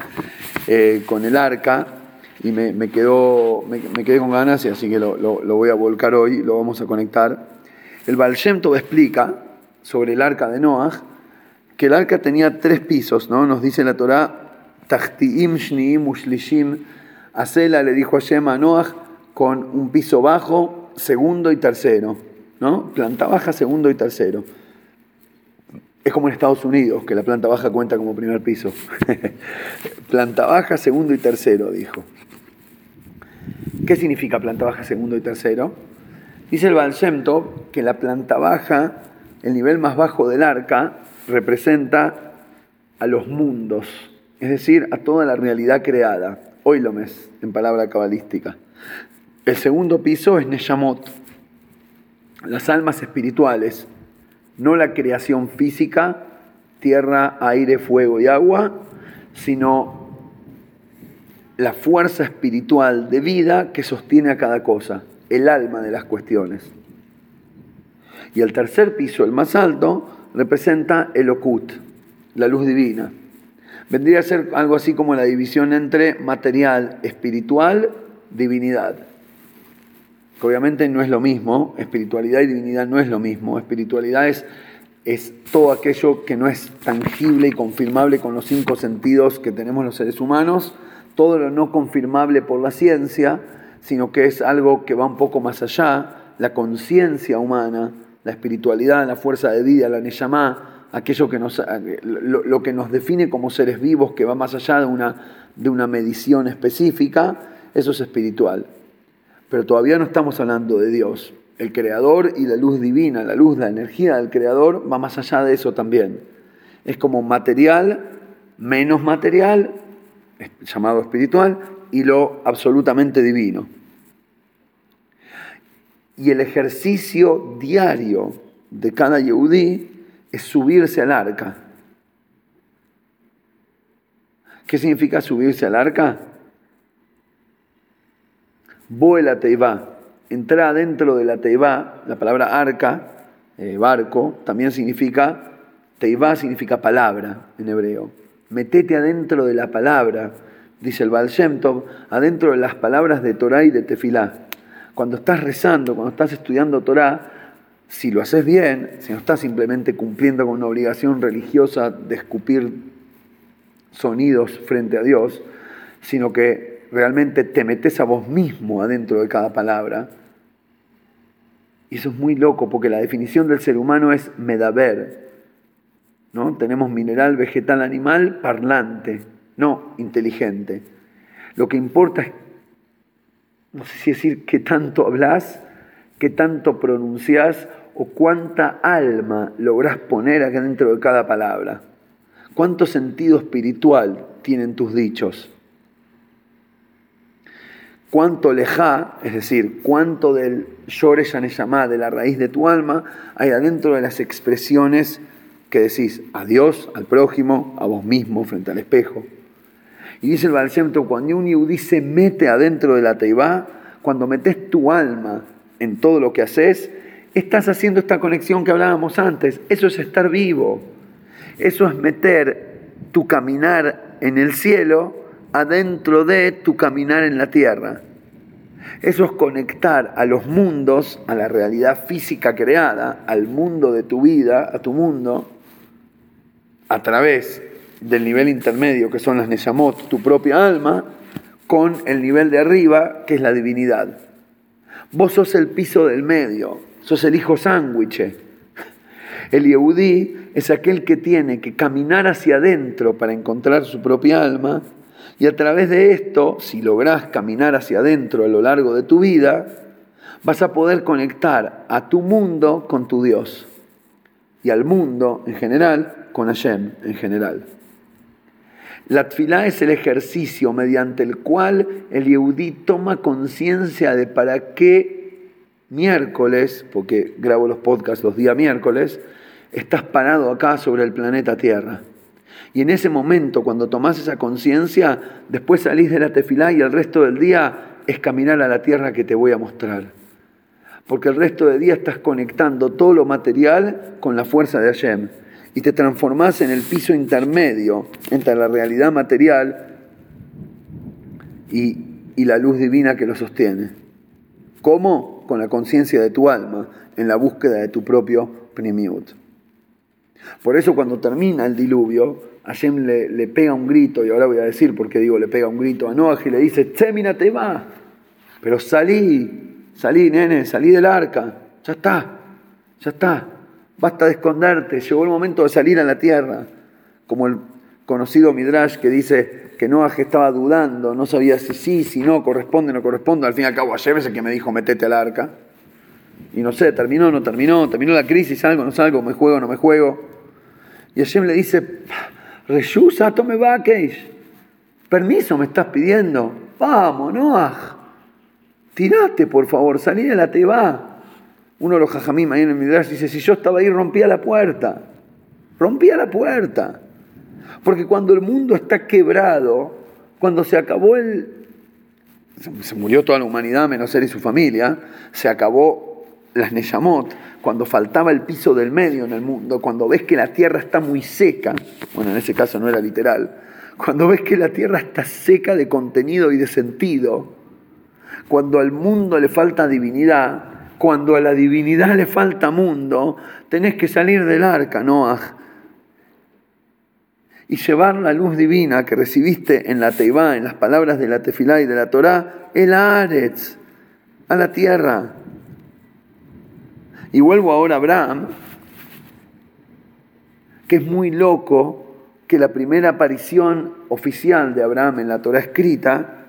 eh, 0.68 1.04
con 1.06 1.26
el 1.26 1.38
arca, 1.38 2.03
y 2.44 2.52
me, 2.52 2.90
quedó, 2.90 3.64
me, 3.70 4.04
quedé 4.04 4.20
con 4.20 4.32
ganas 4.32 4.66
y 4.66 4.68
así 4.68 4.90
que 4.90 5.00
lo, 5.00 5.16
voy 5.16 5.70
a 5.70 5.74
volcar 5.74 6.14
hoy, 6.14 6.44
lo 6.44 6.58
vamos 6.58 6.82
a 6.82 6.86
conectar. 6.86 7.48
El 8.06 8.18
Baal 8.18 8.34
Shem 8.36 8.60
explica 8.76 9.36
sobre 9.82 10.14
el 10.14 10.22
arca 10.22 10.50
de 10.50 10.60
Noah 10.60 11.02
que 11.78 11.86
el 11.86 11.94
arca 11.94 12.20
tenía 12.20 12.60
tres 12.60 12.82
pisos, 12.82 13.30
¿no? 13.30 13.48
Nos 13.48 13.62
dice 13.62 13.84
la 13.86 13.96
Torá, 13.96 14.52
Tachtiim, 14.88 15.56
Shniim, 15.56 16.08
Ushlishim, 16.08 16.80
Acela 17.34 17.82
le 17.82 17.94
dijo 17.94 18.18
a 18.18 18.20
Shema 18.20 18.56
a 18.56 18.58
Noah 18.58 18.94
con 19.34 19.64
un 19.64 19.90
piso 19.90 20.22
bajo, 20.22 20.92
segundo 20.98 21.52
y 21.52 21.56
tercero, 21.56 22.18
¿no? 22.60 22.92
Planta 22.94 23.26
baja, 23.26 23.54
segundo 23.54 23.90
y 23.90 23.96
tercero. 23.96 24.44
Es 26.04 26.12
como 26.12 26.28
en 26.28 26.34
Estados 26.34 26.66
Unidos, 26.66 27.06
que 27.06 27.16
la 27.16 27.24
planta 27.24 27.48
baja 27.48 27.70
cuenta 27.70 27.98
como 27.98 28.14
primer 28.14 28.42
piso. 28.42 28.74
planta 30.12 30.46
baja, 30.46 30.76
segundo 30.76 31.14
y 31.14 31.18
tercero, 31.18 31.72
dijo. 31.72 32.04
¿Qué 33.86 33.98
significa 33.98 34.40
planta 34.40 34.64
baja, 34.64 34.86
segundo 34.86 35.18
y 35.18 35.20
tercero? 35.22 35.74
Dice 36.50 36.68
el 36.68 36.74
Baal 36.74 36.94
que 37.74 37.82
la 37.82 38.00
planta 38.00 38.38
baja, 38.38 38.94
el 39.42 39.54
nivel 39.54 39.78
más 39.78 39.98
bajo 39.98 40.30
del 40.30 40.42
arca, 40.42 41.00
representa 41.28 42.32
a 43.00 43.08
los 43.08 43.28
mundos, 43.28 43.88
es 44.40 44.50
decir, 44.50 44.88
a 44.92 45.00
toda 45.00 45.26
la 45.26 45.36
realidad 45.36 45.84
creada. 45.84 46.40
Oilomes, 46.64 47.30
en 47.42 47.52
palabra 47.52 47.90
cabalística. 47.90 48.56
El 49.46 49.58
segundo 49.58 50.02
piso 50.02 50.40
es 50.40 50.48
Neshamot, 50.48 51.10
las 52.46 52.70
almas 52.70 53.02
espirituales, 53.02 53.90
no 54.58 54.78
la 54.78 54.94
creación 54.94 55.50
física, 55.50 56.24
tierra, 56.80 57.36
aire, 57.42 57.80
fuego 57.80 58.22
y 58.22 58.28
agua, 58.28 58.80
sino 59.34 60.03
la 61.58 61.74
fuerza 61.74 62.24
espiritual 62.24 63.10
de 63.10 63.20
vida 63.20 63.72
que 63.72 63.84
sostiene 63.84 64.32
a 64.32 64.38
cada 64.38 64.64
cosa, 64.64 65.04
el 65.30 65.48
alma 65.50 65.82
de 65.82 65.92
las 65.92 66.06
cuestiones. 66.06 66.72
Y 68.36 68.42
el 68.42 68.54
tercer 68.54 68.96
piso, 68.96 69.24
el 69.24 69.32
más 69.32 69.56
alto, 69.56 70.10
representa 70.34 71.12
el 71.14 71.30
Okut, 71.30 71.72
la 72.36 72.48
luz 72.48 72.66
divina. 72.66 73.12
Vendría 73.90 74.20
a 74.20 74.24
ser 74.24 74.50
algo 74.54 74.76
así 74.76 74.94
como 74.94 75.14
la 75.14 75.24
división 75.24 75.74
entre 75.74 76.16
material, 76.16 77.00
espiritual, 77.04 77.90
divinidad. 78.32 78.96
Que 80.40 80.48
obviamente 80.48 80.90
no 80.90 81.02
es 81.02 81.10
lo 81.10 81.20
mismo, 81.20 81.76
espiritualidad 81.78 82.42
y 82.42 82.48
divinidad 82.48 82.88
no 82.88 83.00
es 83.00 83.08
lo 83.08 83.20
mismo. 83.20 83.60
Espiritualidad 83.60 84.28
es, 84.28 84.46
es 85.06 85.34
todo 85.52 85.72
aquello 85.72 86.26
que 86.26 86.36
no 86.36 86.48
es 86.48 86.72
tangible 86.84 87.50
y 87.50 87.52
confirmable 87.52 88.18
con 88.18 88.34
los 88.34 88.46
cinco 88.46 88.76
sentidos 88.76 89.40
que 89.40 89.52
tenemos 89.52 89.86
los 89.86 89.96
seres 89.96 90.20
humanos, 90.20 90.74
todo 91.16 91.38
lo 91.38 91.50
no 91.50 91.72
confirmable 91.72 92.42
por 92.42 92.60
la 92.62 92.72
ciencia, 92.72 93.40
sino 93.82 94.12
que 94.12 94.26
es 94.26 94.42
algo 94.42 94.86
que 94.86 94.96
va 94.96 95.06
un 95.06 95.18
poco 95.18 95.40
más 95.40 95.62
allá, 95.62 96.16
la 96.40 96.54
conciencia 96.54 97.40
humana, 97.40 97.92
la 98.24 98.32
espiritualidad, 98.32 99.06
la 99.06 99.16
fuerza 99.16 99.52
de 99.52 99.64
vida, 99.64 99.90
la 99.90 100.00
Neyamá, 100.00 100.88
aquello 100.92 101.30
que 101.30 101.40
nos, 101.40 101.62
lo, 102.04 102.64
que 102.64 102.72
nos 102.72 102.92
define 102.92 103.30
como 103.30 103.50
seres 103.50 103.82
vivos, 103.82 104.14
que 104.14 104.26
va 104.26 104.36
más 104.36 104.56
allá 104.56 104.80
de 104.80 104.86
una, 104.86 105.16
de 105.56 105.70
una 105.70 105.88
medición 105.88 106.48
específica, 106.48 107.36
eso 107.74 107.92
es 107.92 108.00
espiritual. 108.00 108.66
Pero 109.50 109.66
todavía 109.66 109.98
no 109.98 110.06
estamos 110.06 110.40
hablando 110.40 110.80
de 110.80 110.90
Dios. 110.90 111.34
El 111.58 111.74
creador 111.74 112.34
y 112.36 112.48
la 112.48 112.56
luz 112.56 112.80
divina, 112.80 113.24
la 113.24 113.36
luz, 113.36 113.58
la 113.58 113.70
energía 113.70 114.18
del 114.18 114.30
creador 114.30 114.92
va 114.92 114.98
más 114.98 115.18
allá 115.18 115.44
de 115.44 115.54
eso 115.54 115.74
también. 115.74 116.22
Es 116.86 116.98
como 116.98 117.22
material, 117.22 118.10
menos 118.58 119.02
material, 119.04 119.72
llamado 120.66 121.02
espiritual, 121.02 121.60
y 121.92 122.04
lo 122.04 122.42
absolutamente 122.44 123.22
divino. 123.22 123.68
Y 126.18 126.32
el 126.32 126.42
ejercicio 126.42 127.58
diario 127.60 128.34
de 128.72 128.92
cada 128.92 129.20
yehudí 129.20 129.90
es 130.32 130.42
subirse 130.42 131.02
al 131.02 131.12
arca. 131.12 131.58
¿Qué 134.66 134.78
significa 134.80 135.22
subirse 135.22 135.66
al 135.68 135.76
arca? 135.76 136.18
Vuela 138.90 139.40
teivá. 139.40 139.90
Entrar 140.30 140.74
dentro 140.74 141.16
de 141.16 141.26
la 141.26 141.38
teivá, 141.38 142.04
la 142.08 142.16
palabra 142.16 142.60
arca, 142.60 143.28
eh, 143.60 143.78
barco, 143.78 144.40
también 144.46 144.72
significa, 144.72 145.52
teivá 146.00 146.36
significa 146.36 146.82
palabra 146.82 147.50
en 147.60 147.70
hebreo. 147.70 148.23
Metete 148.54 148.96
adentro 148.96 149.46
de 149.46 149.56
la 149.56 149.72
palabra, 149.72 150.32
dice 150.80 151.04
el 151.04 151.10
Baal 151.10 151.30
Shem 151.30 151.60
Tov, 151.60 151.86
adentro 152.12 152.52
de 152.52 152.58
las 152.58 152.76
palabras 152.76 153.24
de 153.24 153.34
Torah 153.34 153.64
y 153.64 153.72
de 153.72 153.82
Tefilá. 153.82 154.34
Cuando 154.94 155.18
estás 155.18 155.44
rezando, 155.44 155.96
cuando 155.96 156.12
estás 156.12 156.34
estudiando 156.34 156.82
Torah, 156.82 157.32
si 157.88 158.12
lo 158.12 158.22
haces 158.22 158.46
bien, 158.46 158.92
si 159.00 159.12
no 159.12 159.18
estás 159.18 159.40
simplemente 159.40 159.96
cumpliendo 159.96 160.46
con 160.46 160.58
una 160.58 160.68
obligación 160.68 161.20
religiosa 161.20 161.90
de 161.90 162.14
escupir 162.14 162.72
sonidos 163.90 164.60
frente 164.68 165.00
a 165.00 165.02
Dios, 165.02 165.42
sino 166.02 166.32
que 166.32 166.84
realmente 166.92 167.44
te 167.44 167.64
metes 167.64 168.00
a 168.00 168.04
vos 168.04 168.28
mismo 168.28 168.84
adentro 168.84 169.20
de 169.20 169.28
cada 169.30 169.52
palabra. 169.52 170.10
Y 171.90 171.98
eso 171.98 172.10
es 172.10 172.16
muy 172.16 172.36
loco 172.36 172.70
porque 172.70 172.90
la 172.90 173.00
definición 173.00 173.48
del 173.48 173.62
ser 173.62 173.78
humano 173.78 174.14
es 174.14 174.30
medaber. 174.38 175.23
¿No? 176.34 176.58
Tenemos 176.58 176.90
mineral, 176.90 177.38
vegetal, 177.38 177.82
animal, 177.82 178.40
parlante, 178.42 179.22
no 179.56 179.96
inteligente. 179.98 180.84
Lo 181.56 181.68
que 181.70 181.78
importa 181.78 182.24
es 182.24 182.32
no 183.74 183.86
sé 183.86 183.98
si 183.98 184.12
decir 184.12 184.46
qué 184.46 184.60
tanto 184.60 185.08
hablas, 185.08 185.60
qué 186.20 186.30
tanto 186.30 186.80
pronuncias 186.80 187.68
o 187.96 188.06
cuánta 188.06 188.80
alma 188.84 189.52
lográs 189.58 189.98
poner 189.98 190.44
acá 190.44 190.62
dentro 190.62 190.94
de 190.94 191.00
cada 191.00 191.28
palabra. 191.28 191.82
Cuánto 192.54 192.86
sentido 192.86 193.40
espiritual 193.40 194.28
tienen 194.44 194.76
tus 194.76 194.94
dichos. 194.94 195.50
cuánto 198.12 198.54
lejá, 198.54 199.16
es 199.24 199.34
decir, 199.34 199.82
cuánto 199.82 200.36
del 200.36 200.68
llamada 200.88 201.88
de 201.88 201.98
la 201.98 202.12
raíz 202.12 202.38
de 202.38 202.48
tu 202.48 202.70
alma, 202.70 203.04
hay 203.34 203.50
adentro 203.50 203.96
de 203.96 204.02
las 204.02 204.20
expresiones 204.20 205.20
que 205.74 205.80
decís 205.80 206.22
a 206.34 206.46
Dios, 206.46 206.92
al 206.94 207.06
prójimo, 207.06 207.76
a 207.80 207.88
vos 207.88 208.06
mismo, 208.06 208.44
frente 208.44 208.70
al 208.70 208.78
espejo. 208.78 209.26
Y 210.22 210.30
dice 210.30 210.46
el 210.46 210.54
Baal 210.54 210.70
cuando 211.08 211.36
un 211.36 211.48
yudí 211.48 211.80
se 211.80 212.00
mete 212.00 212.48
adentro 212.48 212.94
de 212.94 213.02
la 213.02 213.18
teibá, 213.18 213.68
cuando 214.04 214.28
metes 214.28 214.70
tu 214.70 214.92
alma 214.92 215.46
en 215.80 215.98
todo 215.98 216.20
lo 216.20 216.32
que 216.32 216.44
haces, 216.44 216.92
estás 217.34 217.70
haciendo 217.70 218.00
esta 218.00 218.20
conexión 218.20 218.64
que 218.64 218.70
hablábamos 218.70 219.18
antes. 219.18 219.62
Eso 219.68 219.88
es 219.88 219.98
estar 219.98 220.30
vivo. 220.30 220.80
Eso 221.58 221.88
es 221.88 221.96
meter 221.96 222.92
tu 223.12 223.26
caminar 223.26 224.18
en 224.22 224.38
el 224.38 224.54
cielo 224.54 225.16
adentro 225.54 226.24
de 226.24 226.52
tu 226.52 226.76
caminar 226.76 227.24
en 227.24 227.40
la 227.40 227.50
tierra. 227.50 228.02
Eso 229.02 229.26
es 229.26 229.32
conectar 229.32 230.14
a 230.18 230.26
los 230.26 230.46
mundos, 230.46 231.20
a 231.26 231.34
la 231.34 231.48
realidad 231.48 232.06
física 232.06 232.54
creada, 232.54 233.24
al 233.26 233.48
mundo 233.48 233.92
de 233.92 234.04
tu 234.04 234.22
vida, 234.22 234.70
a 234.72 234.78
tu 234.78 234.94
mundo, 234.94 235.50
a 236.94 237.02
través 237.02 237.60
del 238.02 238.24
nivel 238.24 238.50
intermedio, 238.50 239.10
que 239.10 239.18
son 239.18 239.40
las 239.40 239.48
Neshamot, 239.48 240.10
tu 240.10 240.22
propia 240.22 240.68
alma, 240.68 241.04
con 241.66 241.96
el 242.06 242.22
nivel 242.22 242.52
de 242.52 242.60
arriba, 242.60 243.26
que 243.26 243.34
es 243.34 243.42
la 243.42 243.52
divinidad. 243.52 244.20
Vos 245.12 245.34
sos 245.34 245.56
el 245.56 245.70
piso 245.70 246.06
del 246.06 246.22
medio, 246.22 246.82
sos 247.02 247.24
el 247.24 247.34
hijo 247.34 247.58
sándwich. 247.58 248.36
El 249.52 249.64
Yehudí 249.66 250.50
es 250.54 250.70
aquel 250.70 251.04
que 251.04 251.18
tiene 251.18 251.62
que 251.62 251.76
caminar 251.76 252.28
hacia 252.28 252.58
adentro 252.58 253.18
para 253.18 253.34
encontrar 253.34 253.86
su 253.86 254.00
propia 254.04 254.44
alma, 254.44 254.84
y 255.40 255.48
a 255.48 255.56
través 255.56 255.90
de 255.90 256.12
esto, 256.12 256.58
si 256.60 256.84
lográs 256.84 257.26
caminar 257.30 257.74
hacia 257.74 258.00
adentro 258.00 258.46
a 258.46 258.48
lo 258.48 258.62
largo 258.62 258.94
de 258.94 259.02
tu 259.02 259.20
vida, 259.20 259.66
vas 260.44 260.62
a 260.62 260.74
poder 260.74 261.04
conectar 261.04 261.86
a 261.90 262.08
tu 262.10 262.22
mundo 262.22 262.86
con 262.88 263.08
tu 263.08 263.24
Dios 263.24 263.66
y 264.64 264.70
al 264.70 264.86
mundo 264.86 265.44
en 265.46 265.56
general 265.56 266.28
con 266.32 266.48
Hashem 266.48 266.92
en 267.04 267.14
general. 267.14 267.66
La 269.10 269.28
tfilá 269.28 269.68
es 269.68 269.82
el 269.82 269.90
ejercicio 269.90 270.72
mediante 270.72 271.24
el 271.24 271.38
cual 271.38 272.06
el 272.10 272.26
Yehudí 272.26 272.72
toma 272.72 273.18
conciencia 273.18 274.16
de 274.16 274.28
para 274.28 274.74
qué 274.74 275.52
miércoles, 275.90 276.86
porque 276.92 277.36
grabo 277.38 277.68
los 277.68 277.80
podcasts 277.80 278.24
los 278.24 278.38
días 278.38 278.56
miércoles, 278.56 279.20
estás 279.74 280.04
parado 280.04 280.50
acá 280.52 280.78
sobre 280.78 281.04
el 281.04 281.12
planeta 281.12 281.58
Tierra. 281.58 282.02
Y 282.74 282.82
en 282.82 282.90
ese 282.90 283.10
momento, 283.10 283.64
cuando 283.64 283.90
tomás 283.90 284.18
esa 284.20 284.38
conciencia, 284.38 285.20
después 285.50 285.82
salís 285.82 286.10
de 286.10 286.20
la 286.20 286.32
tefilá 286.32 286.72
y 286.72 286.82
el 286.82 286.92
resto 286.92 287.24
del 287.24 287.38
día 287.38 287.98
es 288.08 288.20
caminar 288.20 288.62
a 288.62 288.68
la 288.68 288.82
tierra 288.82 289.14
que 289.14 289.24
te 289.24 289.36
voy 289.36 289.52
a 289.52 289.58
mostrar. 289.58 290.23
Porque 291.08 291.30
el 291.30 291.36
resto 291.36 291.66
del 291.66 291.80
día 291.80 291.96
estás 291.96 292.18
conectando 292.18 292.94
todo 292.94 293.14
lo 293.14 293.26
material 293.26 294.16
con 294.20 294.36
la 294.36 294.46
fuerza 294.46 294.80
de 294.80 294.88
Hashem 294.88 295.30
y 295.76 295.82
te 295.82 295.92
transformás 295.92 296.62
en 296.62 296.70
el 296.70 296.82
piso 296.82 297.14
intermedio 297.14 298.08
entre 298.32 298.56
la 298.56 298.68
realidad 298.68 299.12
material 299.12 299.88
y, 301.72 302.12
la 302.36 302.58
luz 302.58 302.78
divina 302.78 303.16
que 303.16 303.26
lo 303.26 303.36
sostiene. 303.36 303.92
¿Cómo? 304.82 305.46
Con 305.48 305.60
la 305.60 305.70
conciencia 305.70 306.22
de 306.22 306.30
tu 306.30 306.50
alma, 306.50 306.90
en 307.16 307.28
la 307.28 307.36
búsqueda 307.36 307.76
de 307.76 307.88
tu 307.88 308.04
propio 308.04 308.50
primiut. 308.74 309.32
Por 310.62 310.78
eso 310.78 310.94
cuando 310.94 311.20
termina 311.20 311.66
el 311.66 311.76
diluvio, 311.76 312.42
Hashem 312.66 313.06
le, 313.06 313.30
le, 313.30 313.48
pega 313.48 313.74
un 313.74 313.88
grito, 313.88 314.26
y 314.26 314.30
ahora 314.30 314.46
voy 314.46 314.58
a 314.58 314.64
decir 314.64 314.94
por 314.94 315.10
qué 315.10 315.20
digo 315.20 315.40
le 315.40 315.48
pega 315.48 315.68
un 315.68 315.78
grito 315.78 316.10
a 316.10 316.14
Noah 316.14 316.40
y 316.46 316.50
le 316.50 316.60
dice, 316.60 316.86
Temina 316.86 317.38
te 317.38 317.50
va, 317.50 317.86
pero 318.62 318.80
salí, 318.80 319.63
salí 319.96 320.30
nene, 320.30 320.66
salí 320.66 320.92
del 320.92 321.06
arca, 321.06 321.54
ya 321.84 321.94
está, 321.94 322.26
ya 323.00 323.10
está, 323.10 323.48
Basta 324.04 324.26
de 324.26 324.32
esconderte, 324.32 325.00
llegó 325.00 325.24
el 325.24 325.30
momento 325.30 325.64
de 325.64 325.70
salir 325.70 326.00
a 326.00 326.04
la 326.04 326.20
tierra. 326.20 326.66
Como 327.28 327.48
el 327.48 327.58
conocido 328.06 328.52
Midrash 328.52 328.98
que 328.98 329.10
dice 329.10 329.72
que 329.78 329.88
Noah 329.88 330.12
estaba 330.18 330.52
dudando, 330.52 331.16
no 331.16 331.26
sabía 331.26 331.58
si 331.58 331.74
sí, 331.74 332.04
si 332.04 332.20
no, 332.20 332.44
corresponde, 332.44 332.92
no 332.92 333.02
corresponde. 333.02 333.48
Al 333.48 333.54
fin 333.54 333.64
y 333.64 333.68
al 333.68 333.76
cabo, 333.76 333.92
Hashem 333.92 334.18
es 334.18 334.26
el 334.26 334.34
que 334.34 334.42
me 334.42 334.52
dijo, 334.52 334.74
metete 334.74 335.06
al 335.06 335.14
arca. 335.14 335.52
Y 336.54 336.62
no 336.62 336.72
sé, 336.72 336.92
terminó, 336.92 337.32
no 337.32 337.42
terminó, 337.44 337.90
terminó 337.90 338.14
la 338.14 338.26
crisis, 338.26 338.60
salgo, 338.60 338.84
no 338.84 338.92
salgo, 338.92 339.22
me 339.22 339.34
juego, 339.34 339.60
no 339.62 339.68
me 339.68 339.78
juego. 339.78 340.28
Y 341.16 341.20
Hashem 341.20 341.46
le 341.46 341.54
dice, 341.54 342.02
Reyusa, 342.68 343.32
tome 343.32 343.56
vaqueish. 343.56 344.32
Permiso 345.08 345.58
me 345.58 345.66
estás 345.66 345.86
pidiendo. 345.86 346.52
Vamos, 346.80 347.34
Noah. 347.34 348.03
Tirate, 348.94 349.48
por 349.48 349.68
favor, 349.68 350.00
salí 350.00 350.24
de 350.24 350.36
la 350.36 350.52
teba. 350.52 351.22
Uno 351.80 351.96
de 351.96 352.00
los 352.00 352.10
jajamim 352.10 352.52
ahí 352.52 352.62
en 352.62 352.70
el 352.70 352.76
Midrash 352.76 353.10
dice, 353.10 353.28
si 353.28 353.40
yo 353.40 353.54
estaba 353.54 353.80
ahí 353.80 353.90
rompía 353.90 354.28
la 354.28 354.40
puerta, 354.42 355.02
rompía 355.80 356.16
la 356.16 356.30
puerta. 356.30 357.02
Porque 357.84 358.06
cuando 358.06 358.34
el 358.34 358.42
mundo 358.42 358.76
está 358.76 359.08
quebrado, 359.08 359.98
cuando 360.40 360.64
se 360.64 360.78
acabó 360.78 361.16
el... 361.16 361.68
Se 362.82 362.96
murió 362.96 363.26
toda 363.26 363.40
la 363.40 363.46
humanidad 363.46 363.90
menos 363.90 364.14
él 364.16 364.24
y 364.24 364.28
su 364.28 364.40
familia, 364.40 364.98
se 365.32 365.50
acabó 365.50 366.26
las 366.54 366.72
Neyamot, 366.72 367.34
cuando 367.62 367.86
faltaba 367.86 368.32
el 368.32 368.42
piso 368.42 368.74
del 368.76 368.92
medio 368.92 369.26
en 369.26 369.34
el 369.34 369.42
mundo, 369.42 369.82
cuando 369.82 370.08
ves 370.08 370.24
que 370.24 370.36
la 370.36 370.54
tierra 370.54 370.80
está 370.80 371.00
muy 371.00 371.22
seca, 371.22 371.74
bueno, 372.14 372.32
en 372.32 372.38
ese 372.38 372.54
caso 372.54 372.80
no 372.80 372.88
era 372.88 373.00
literal, 373.00 373.56
cuando 373.98 374.28
ves 374.28 374.42
que 374.42 374.56
la 374.56 374.70
tierra 374.70 375.00
está 375.00 375.26
seca 375.26 375.76
de 375.76 375.88
contenido 375.88 376.52
y 376.52 376.58
de 376.58 376.68
sentido, 376.68 377.56
cuando 378.48 378.80
al 378.80 378.92
mundo 378.92 379.40
le 379.40 379.50
falta 379.50 379.88
divinidad, 379.88 380.64
cuando 380.98 381.36
a 381.36 381.42
la 381.42 381.54
divinidad 381.54 382.16
le 382.16 382.26
falta 382.26 382.72
mundo, 382.72 383.38
tenés 383.70 383.96
que 383.96 384.08
salir 384.08 384.46
del 384.46 384.64
arca, 384.64 385.04
Noah, 385.04 385.58
y 387.68 387.78
llevar 387.78 388.16
la 388.16 388.34
luz 388.34 388.56
divina 388.56 389.06
que 389.06 389.16
recibiste 389.16 389.92
en 389.92 390.00
la 390.00 390.12
Teibá, 390.12 390.58
en 390.58 390.64
las 390.64 390.76
palabras 390.76 391.20
de 391.20 391.28
la 391.28 391.42
Tefilá 391.42 391.82
y 391.82 391.86
de 391.86 391.96
la 391.96 392.10
Torá, 392.10 392.70
el 392.74 392.94
Aretz, 392.94 393.78
a 394.48 394.56
la 394.56 394.72
tierra. 394.72 395.34
Y 397.32 397.40
vuelvo 397.42 397.72
ahora 397.72 397.96
a 397.96 397.98
Abraham, 397.98 398.48
que 400.88 400.98
es 400.98 401.04
muy 401.04 401.32
loco 401.32 402.16
que 402.48 402.60
la 402.60 402.74
primera 402.74 403.10
aparición 403.10 403.94
oficial 404.10 404.76
de 404.76 404.84
Abraham 404.84 405.20
en 405.20 405.28
la 405.30 405.42
Torá 405.42 405.60
escrita 405.60 406.43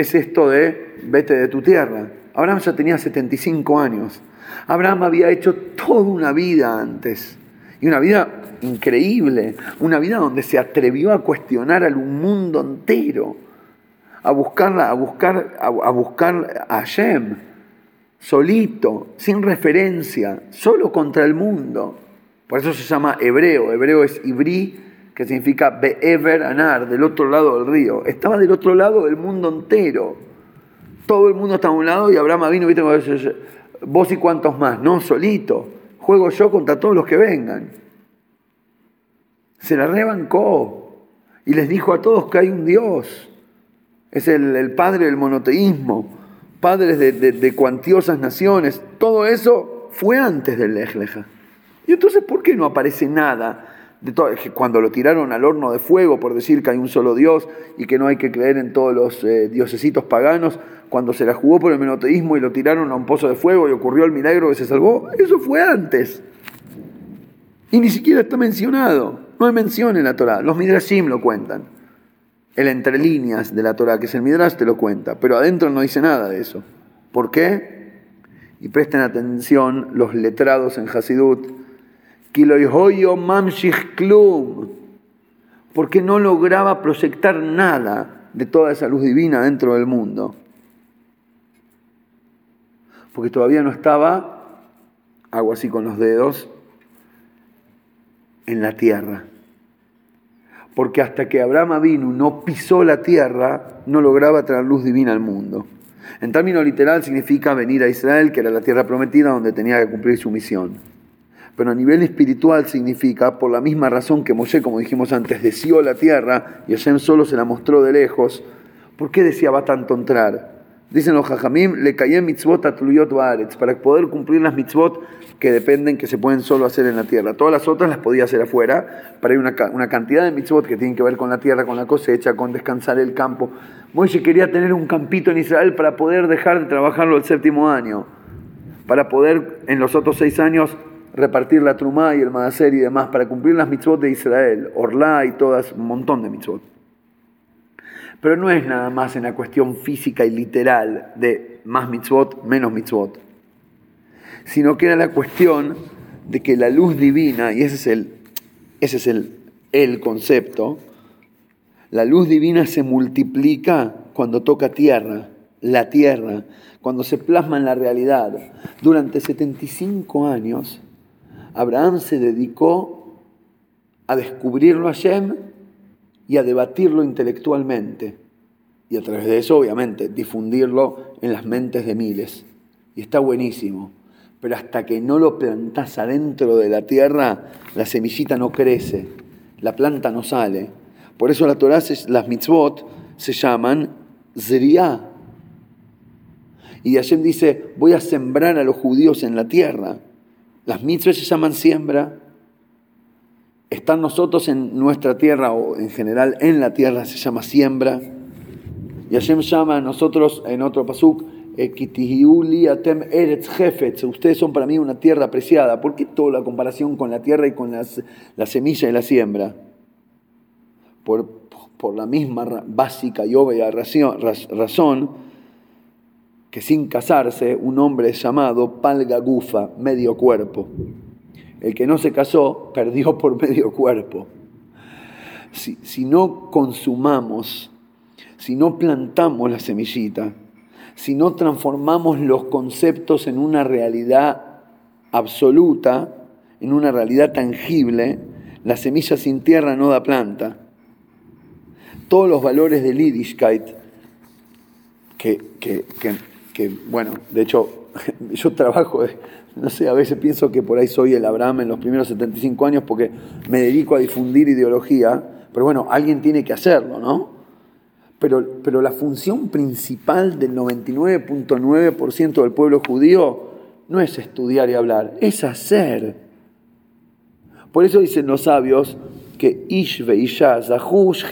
es 0.00 0.14
esto 0.14 0.48
de 0.48 0.96
vete 1.02 1.34
de 1.34 1.48
tu 1.48 1.62
tierra. 1.62 2.08
Abraham 2.34 2.60
ya 2.60 2.76
tenía 2.76 2.98
75 2.98 3.80
años. 3.80 4.22
Abraham 4.66 5.02
había 5.02 5.30
hecho 5.30 5.54
toda 5.54 6.02
una 6.02 6.32
vida 6.32 6.80
antes. 6.80 7.36
Y 7.80 7.86
una 7.86 7.98
vida 7.98 8.28
increíble. 8.60 9.56
Una 9.80 9.98
vida 9.98 10.18
donde 10.18 10.42
se 10.42 10.58
atrevió 10.58 11.12
a 11.12 11.22
cuestionar 11.22 11.84
al 11.84 11.96
mundo 11.96 12.60
entero. 12.60 13.36
A 14.22 14.30
buscarla, 14.30 14.90
a 14.90 14.94
buscar, 14.94 15.56
a, 15.60 15.90
buscar 15.90 16.66
a 16.68 16.80
Hashem. 16.80 17.36
Solito, 18.18 19.14
sin 19.16 19.42
referencia, 19.42 20.42
solo 20.50 20.90
contra 20.90 21.24
el 21.24 21.34
mundo. 21.34 21.98
Por 22.48 22.58
eso 22.58 22.72
se 22.72 22.82
llama 22.82 23.16
hebreo. 23.20 23.72
Hebreo 23.72 24.02
es 24.02 24.20
ibrí, 24.24 24.87
que 25.18 25.26
significa 25.26 25.68
Be'ever 25.68 26.44
Anar, 26.44 26.88
del 26.88 27.02
otro 27.02 27.28
lado 27.28 27.58
del 27.58 27.66
río. 27.66 28.06
Estaba 28.06 28.38
del 28.38 28.52
otro 28.52 28.74
lado 28.74 29.04
del 29.04 29.16
mundo 29.16 29.50
entero 29.50 30.28
todo 31.08 31.26
el 31.28 31.34
mundo 31.34 31.56
está 31.56 31.68
a 31.68 31.72
un 31.72 31.86
lado 31.86 32.12
y 32.12 32.16
Abraham 32.16 32.50
vino, 32.52 32.66
viste, 32.68 32.82
vos 33.80 34.12
y 34.12 34.16
cuantos 34.18 34.56
más, 34.58 34.78
no, 34.80 35.00
solito, 35.00 35.66
juego 35.98 36.28
yo 36.28 36.50
contra 36.50 36.78
todos 36.78 36.94
los 36.94 37.06
que 37.06 37.16
vengan. 37.16 37.70
Se 39.58 39.76
la 39.76 39.88
rebancó 39.88 41.08
y 41.46 41.54
les 41.54 41.68
dijo 41.68 41.94
a 41.94 42.02
todos 42.02 42.30
que 42.30 42.38
hay 42.38 42.50
un 42.50 42.64
Dios. 42.64 43.28
Es 44.12 44.28
el, 44.28 44.72
padre 44.72 45.06
del 45.06 45.16
monoteísmo, 45.16 46.14
padre 46.60 46.94
de, 46.96 47.54
cuantiosas 47.54 48.18
naciones. 48.18 48.80
Todo 48.98 49.26
eso 49.26 49.88
fue 49.90 50.18
antes 50.18 50.58
del 50.58 50.74
Lejleja. 50.74 51.26
Y 51.86 51.92
entonces, 51.92 52.22
¿por 52.22 52.42
qué 52.42 52.54
no 52.54 52.66
aparece 52.66 53.06
nada 53.06 53.77
cuando 54.54 54.80
lo 54.80 54.90
tiraron 54.90 55.32
al 55.32 55.44
horno 55.44 55.72
de 55.72 55.78
fuego 55.78 56.20
por 56.20 56.34
decir 56.34 56.62
que 56.62 56.70
hay 56.70 56.78
un 56.78 56.88
solo 56.88 57.14
Dios 57.14 57.48
y 57.76 57.86
que 57.86 57.98
no 57.98 58.06
hay 58.06 58.16
que 58.16 58.30
creer 58.30 58.56
en 58.56 58.72
todos 58.72 58.94
los 58.94 59.24
eh, 59.24 59.48
diosesitos 59.48 60.04
paganos, 60.04 60.58
cuando 60.88 61.12
se 61.12 61.24
la 61.24 61.34
jugó 61.34 61.58
por 61.58 61.72
el 61.72 61.78
menoteísmo 61.78 62.36
y 62.36 62.40
lo 62.40 62.52
tiraron 62.52 62.90
a 62.92 62.94
un 62.94 63.06
pozo 63.06 63.28
de 63.28 63.34
fuego 63.34 63.68
y 63.68 63.72
ocurrió 63.72 64.04
el 64.04 64.12
milagro 64.12 64.48
que 64.48 64.54
se 64.54 64.66
salvó, 64.66 65.10
eso 65.18 65.38
fue 65.38 65.62
antes. 65.62 66.22
Y 67.70 67.80
ni 67.80 67.90
siquiera 67.90 68.20
está 68.20 68.36
mencionado, 68.36 69.20
no 69.38 69.46
hay 69.46 69.52
mención 69.52 69.96
en 69.96 70.04
la 70.04 70.16
Torah, 70.16 70.42
los 70.42 70.56
Midrashim 70.56 71.06
lo 71.06 71.20
cuentan. 71.20 71.64
El 72.56 72.68
entre 72.68 72.98
líneas 72.98 73.54
de 73.54 73.62
la 73.62 73.74
Torah, 73.74 74.00
que 74.00 74.06
es 74.06 74.14
el 74.14 74.22
Midrash, 74.22 74.54
te 74.54 74.64
lo 74.64 74.76
cuenta, 74.76 75.20
pero 75.20 75.36
adentro 75.36 75.70
no 75.70 75.80
dice 75.80 76.00
nada 76.00 76.28
de 76.28 76.40
eso. 76.40 76.64
¿Por 77.12 77.30
qué? 77.30 78.02
Y 78.60 78.68
presten 78.68 79.00
atención 79.00 79.90
los 79.92 80.14
letrados 80.14 80.78
en 80.78 80.88
Hasidut, 80.88 81.46
porque 85.74 86.02
no 86.02 86.18
lograba 86.18 86.82
proyectar 86.82 87.36
nada 87.36 88.28
de 88.32 88.46
toda 88.46 88.72
esa 88.72 88.88
luz 88.88 89.02
divina 89.02 89.42
dentro 89.42 89.74
del 89.74 89.86
mundo. 89.86 90.34
porque 93.12 93.30
todavía 93.30 93.64
no 93.64 93.70
estaba, 93.70 94.60
hago 95.32 95.52
así 95.52 95.68
con 95.68 95.84
los 95.84 95.98
dedos, 95.98 96.48
en 98.46 98.62
la 98.62 98.76
tierra. 98.76 99.24
Porque 100.76 101.02
hasta 101.02 101.28
que 101.28 101.42
Abraham 101.42 101.72
Avinu 101.72 102.12
no 102.12 102.44
pisó 102.44 102.84
la 102.84 103.02
tierra, 103.02 103.80
no 103.86 104.00
lograba 104.00 104.44
traer 104.44 104.64
luz 104.64 104.84
divina 104.84 105.10
al 105.10 105.18
mundo. 105.18 105.66
En 106.20 106.30
términos 106.30 106.64
literal 106.64 107.02
significa 107.02 107.54
venir 107.54 107.82
a 107.82 107.88
Israel, 107.88 108.30
que 108.30 108.40
era 108.40 108.50
la 108.50 108.60
tierra 108.60 108.86
prometida 108.86 109.30
donde 109.30 109.52
tenía 109.52 109.80
que 109.80 109.90
cumplir 109.90 110.16
su 110.16 110.30
misión. 110.30 110.78
Pero 111.58 111.72
a 111.72 111.74
nivel 111.74 112.04
espiritual 112.04 112.66
significa, 112.66 113.40
por 113.40 113.50
la 113.50 113.60
misma 113.60 113.90
razón 113.90 114.22
que 114.22 114.32
Moshe, 114.32 114.62
como 114.62 114.78
dijimos 114.78 115.12
antes, 115.12 115.42
deseó 115.42 115.82
la 115.82 115.96
tierra 115.96 116.62
y 116.68 116.72
Hashem 116.76 117.00
solo 117.00 117.24
se 117.24 117.34
la 117.34 117.44
mostró 117.44 117.82
de 117.82 117.92
lejos, 117.92 118.44
¿por 118.96 119.10
qué 119.10 119.24
deseaba 119.24 119.64
tanto 119.64 119.94
entrar? 119.94 120.56
Dicen 120.90 121.14
los 121.14 121.26
jajamim, 121.26 121.82
le 121.82 121.96
caía 121.96 122.22
mitzvot 122.22 122.64
atluyot 122.64 123.10
baaretz, 123.10 123.56
para 123.56 123.74
poder 123.82 124.06
cumplir 124.06 124.40
las 124.40 124.54
mitzvot 124.54 125.02
que 125.40 125.50
dependen, 125.50 125.98
que 125.98 126.06
se 126.06 126.16
pueden 126.16 126.42
solo 126.42 126.64
hacer 126.64 126.86
en 126.86 126.94
la 126.94 127.02
tierra. 127.02 127.34
Todas 127.34 127.52
las 127.52 127.66
otras 127.66 127.90
las 127.90 127.98
podía 127.98 128.22
hacer 128.22 128.40
afuera, 128.40 129.16
pero 129.20 129.32
hay 129.32 129.38
una, 129.38 129.56
una 129.72 129.88
cantidad 129.88 130.22
de 130.22 130.30
mitzvot 130.30 130.64
que 130.64 130.76
tienen 130.76 130.94
que 130.94 131.02
ver 131.02 131.16
con 131.16 131.28
la 131.28 131.38
tierra, 131.38 131.66
con 131.66 131.74
la 131.74 131.86
cosecha, 131.86 132.34
con 132.34 132.52
descansar 132.52 133.00
el 133.00 133.14
campo. 133.14 133.50
Moisés 133.94 134.22
quería 134.22 134.52
tener 134.52 134.72
un 134.72 134.86
campito 134.86 135.32
en 135.32 135.38
Israel 135.38 135.74
para 135.74 135.96
poder 135.96 136.28
dejar 136.28 136.60
de 136.60 136.66
trabajarlo 136.66 137.16
el 137.16 137.24
séptimo 137.24 137.68
año, 137.68 138.06
para 138.86 139.08
poder 139.08 139.58
en 139.66 139.80
los 139.80 139.96
otros 139.96 140.18
seis 140.18 140.38
años 140.38 140.76
repartir 141.14 141.62
la 141.62 141.76
trumá 141.76 142.14
y 142.14 142.20
el 142.20 142.30
madaser 142.30 142.74
y 142.74 142.78
demás, 142.78 143.08
para 143.08 143.28
cumplir 143.28 143.54
las 143.54 143.68
mitzvot 143.68 144.00
de 144.00 144.10
Israel, 144.10 144.70
Orlá 144.74 145.24
y 145.24 145.32
todas, 145.32 145.72
un 145.72 145.86
montón 145.86 146.22
de 146.22 146.30
mitzvot. 146.30 146.62
Pero 148.20 148.36
no 148.36 148.50
es 148.50 148.66
nada 148.66 148.90
más 148.90 149.16
en 149.16 149.22
la 149.22 149.34
cuestión 149.34 149.76
física 149.76 150.24
y 150.24 150.30
literal 150.30 151.12
de 151.16 151.60
más 151.64 151.88
mitzvot, 151.88 152.44
menos 152.44 152.72
mitzvot, 152.72 153.18
sino 154.44 154.76
que 154.76 154.86
era 154.86 154.96
la 154.96 155.12
cuestión 155.12 155.76
de 156.28 156.40
que 156.40 156.56
la 156.56 156.70
luz 156.70 156.96
divina, 156.96 157.52
y 157.52 157.62
ese 157.62 157.76
es 157.76 157.86
el, 157.86 158.12
ese 158.80 158.96
es 158.98 159.06
el, 159.06 159.36
el 159.72 160.00
concepto, 160.00 160.78
la 161.90 162.04
luz 162.04 162.28
divina 162.28 162.66
se 162.66 162.82
multiplica 162.82 163.94
cuando 164.12 164.42
toca 164.42 164.70
tierra, 164.70 165.28
la 165.60 165.88
tierra, 165.88 166.44
cuando 166.82 167.02
se 167.02 167.18
plasma 167.18 167.56
en 167.56 167.64
la 167.64 167.74
realidad. 167.74 168.36
Durante 168.82 169.20
75 169.20 170.28
años, 170.28 170.80
Abraham 171.54 172.00
se 172.00 172.18
dedicó 172.18 172.98
a 174.06 174.16
descubrirlo 174.16 174.88
a 174.88 174.92
Shem 174.92 175.34
y 176.26 176.36
a 176.36 176.42
debatirlo 176.42 177.04
intelectualmente. 177.04 178.16
Y 178.90 178.96
a 178.96 179.02
través 179.02 179.26
de 179.26 179.38
eso, 179.38 179.58
obviamente, 179.58 180.08
difundirlo 180.08 181.14
en 181.20 181.32
las 181.32 181.44
mentes 181.44 181.86
de 181.86 181.94
miles. 181.94 182.44
Y 182.96 183.02
está 183.02 183.18
buenísimo. 183.18 183.90
Pero 184.40 184.56
hasta 184.56 184.86
que 184.86 185.00
no 185.00 185.18
lo 185.18 185.38
plantas 185.38 185.98
adentro 185.98 186.56
de 186.56 186.68
la 186.68 186.82
tierra, 186.82 187.50
la 187.74 187.86
semillita 187.86 188.36
no 188.36 188.52
crece, 188.52 189.08
la 189.60 189.74
planta 189.74 190.10
no 190.10 190.22
sale. 190.22 190.70
Por 191.16 191.30
eso 191.30 191.46
la 191.46 191.56
Torah, 191.56 191.82
las 192.06 192.28
mitzvot, 192.28 192.86
se 193.16 193.32
llaman 193.32 193.90
Zriah. 194.38 195.00
Y 196.84 196.94
Hashem 196.94 197.22
dice, 197.22 197.74
voy 197.76 197.92
a 197.92 198.00
sembrar 198.00 198.58
a 198.58 198.64
los 198.64 198.76
judíos 198.76 199.24
en 199.24 199.34
la 199.34 199.48
tierra. 199.48 199.98
Las 200.68 200.82
mitzvot 200.82 201.14
se 201.14 201.24
llaman 201.24 201.54
siembra 201.54 202.18
Estar 203.70 203.98
nosotros 203.98 204.48
en 204.48 204.78
nuestra 204.78 205.16
tierra 205.16 205.50
o 205.50 205.76
en 205.76 205.88
general 205.88 206.36
en 206.40 206.60
la 206.60 206.74
tierra 206.74 207.06
se 207.06 207.16
llama 207.16 207.42
siembra. 207.42 208.02
Y 209.10 209.14
Hashem 209.14 209.40
llama 209.40 209.78
a 209.78 209.80
nosotros 209.80 210.42
en 210.46 210.60
otro 210.60 210.84
pasuk, 210.84 211.24
atem 211.56 213.02
eretz 213.10 214.04
Ustedes 214.04 214.36
son 214.36 214.52
para 214.52 214.66
mí 214.66 214.78
una 214.78 215.00
tierra 215.00 215.24
apreciada. 215.24 215.80
¿Por 215.80 215.94
qué 215.94 216.04
toda 216.04 216.32
la 216.32 216.44
comparación 216.44 216.96
con 216.96 217.10
la 217.10 217.22
tierra 217.22 217.46
y 217.46 217.52
con 217.52 217.72
la 217.72 218.46
semilla 218.46 218.90
y 218.90 218.92
la 218.92 219.02
siembra? 219.02 219.54
Por, 221.02 221.28
por 221.78 221.94
la 221.94 222.04
misma 222.04 222.62
básica 222.66 223.24
y 223.24 223.34
obvia 223.34 223.70
razón 223.70 225.27
sin 226.60 226.88
casarse 226.88 227.56
un 227.56 227.78
hombre 227.78 228.10
es 228.10 228.22
llamado 228.22 228.80
palgagufa, 228.80 229.70
medio 229.78 230.16
cuerpo. 230.16 230.68
El 231.60 231.74
que 231.74 231.86
no 231.86 231.98
se 231.98 232.12
casó 232.12 232.70
perdió 232.72 233.18
por 233.18 233.40
medio 233.40 233.72
cuerpo. 233.72 234.26
Si, 235.52 236.04
no 236.04 236.50
consumamos, 236.50 237.70
si 238.36 238.54
no 238.54 238.78
plantamos 238.78 239.50
la 239.50 239.58
semillita, 239.58 240.34
si 240.94 241.14
no 241.14 241.34
transformamos 241.34 242.20
los 242.20 242.44
conceptos 242.44 243.26
en 243.26 243.38
una 243.38 243.64
realidad 243.64 244.60
absoluta, 245.10 246.14
en 246.60 246.72
una 246.72 246.92
realidad 246.92 247.32
tangible, 247.32 248.18
la 248.64 248.76
semilla 248.76 249.16
sin 249.16 249.40
tierra 249.40 249.74
no 249.74 249.88
da 249.88 250.02
planta. 250.02 250.58
Todos 252.08 252.28
los 252.28 252.42
valores 252.42 252.82
del 252.82 252.98
Yiddishkeit, 252.98 253.62
que, 255.16 255.40
que 255.58 255.84
bueno, 256.66 257.12
de 257.30 257.42
hecho 257.42 257.68
yo 258.32 258.52
trabajo 258.52 259.04
no 259.56 259.70
sé, 259.70 259.88
a 259.88 259.92
veces 259.92 260.18
pienso 260.18 260.50
que 260.50 260.62
por 260.62 260.78
ahí 260.78 260.88
soy 260.88 261.14
el 261.14 261.24
Abraham 261.24 261.60
en 261.60 261.68
los 261.68 261.78
primeros 261.78 262.08
75 262.08 262.66
años 262.66 262.82
porque 262.86 263.10
me 263.48 263.60
dedico 263.60 263.96
a 263.96 263.98
difundir 263.98 264.48
ideología, 264.48 265.22
pero 265.52 265.64
bueno, 265.64 265.86
alguien 265.90 266.22
tiene 266.22 266.44
que 266.44 266.52
hacerlo, 266.52 266.98
¿no? 266.98 267.38
Pero, 268.18 268.44
pero 268.64 268.82
la 268.82 268.92
función 268.92 269.48
principal 269.48 270.38
del 270.38 270.54
99.9% 270.54 272.42
del 272.42 272.52
pueblo 272.52 272.82
judío 272.86 273.48
no 273.88 274.00
es 274.00 274.18
estudiar 274.18 274.68
y 274.70 274.74
hablar, 274.74 275.14
es 275.20 275.44
hacer. 275.44 276.16
Por 277.72 277.84
eso 277.84 278.00
dicen 278.00 278.26
los 278.26 278.42
sabios 278.42 278.96
que 279.38 279.66
Ishve 279.68 280.16
y 280.16 280.26
Zahush 280.26 281.24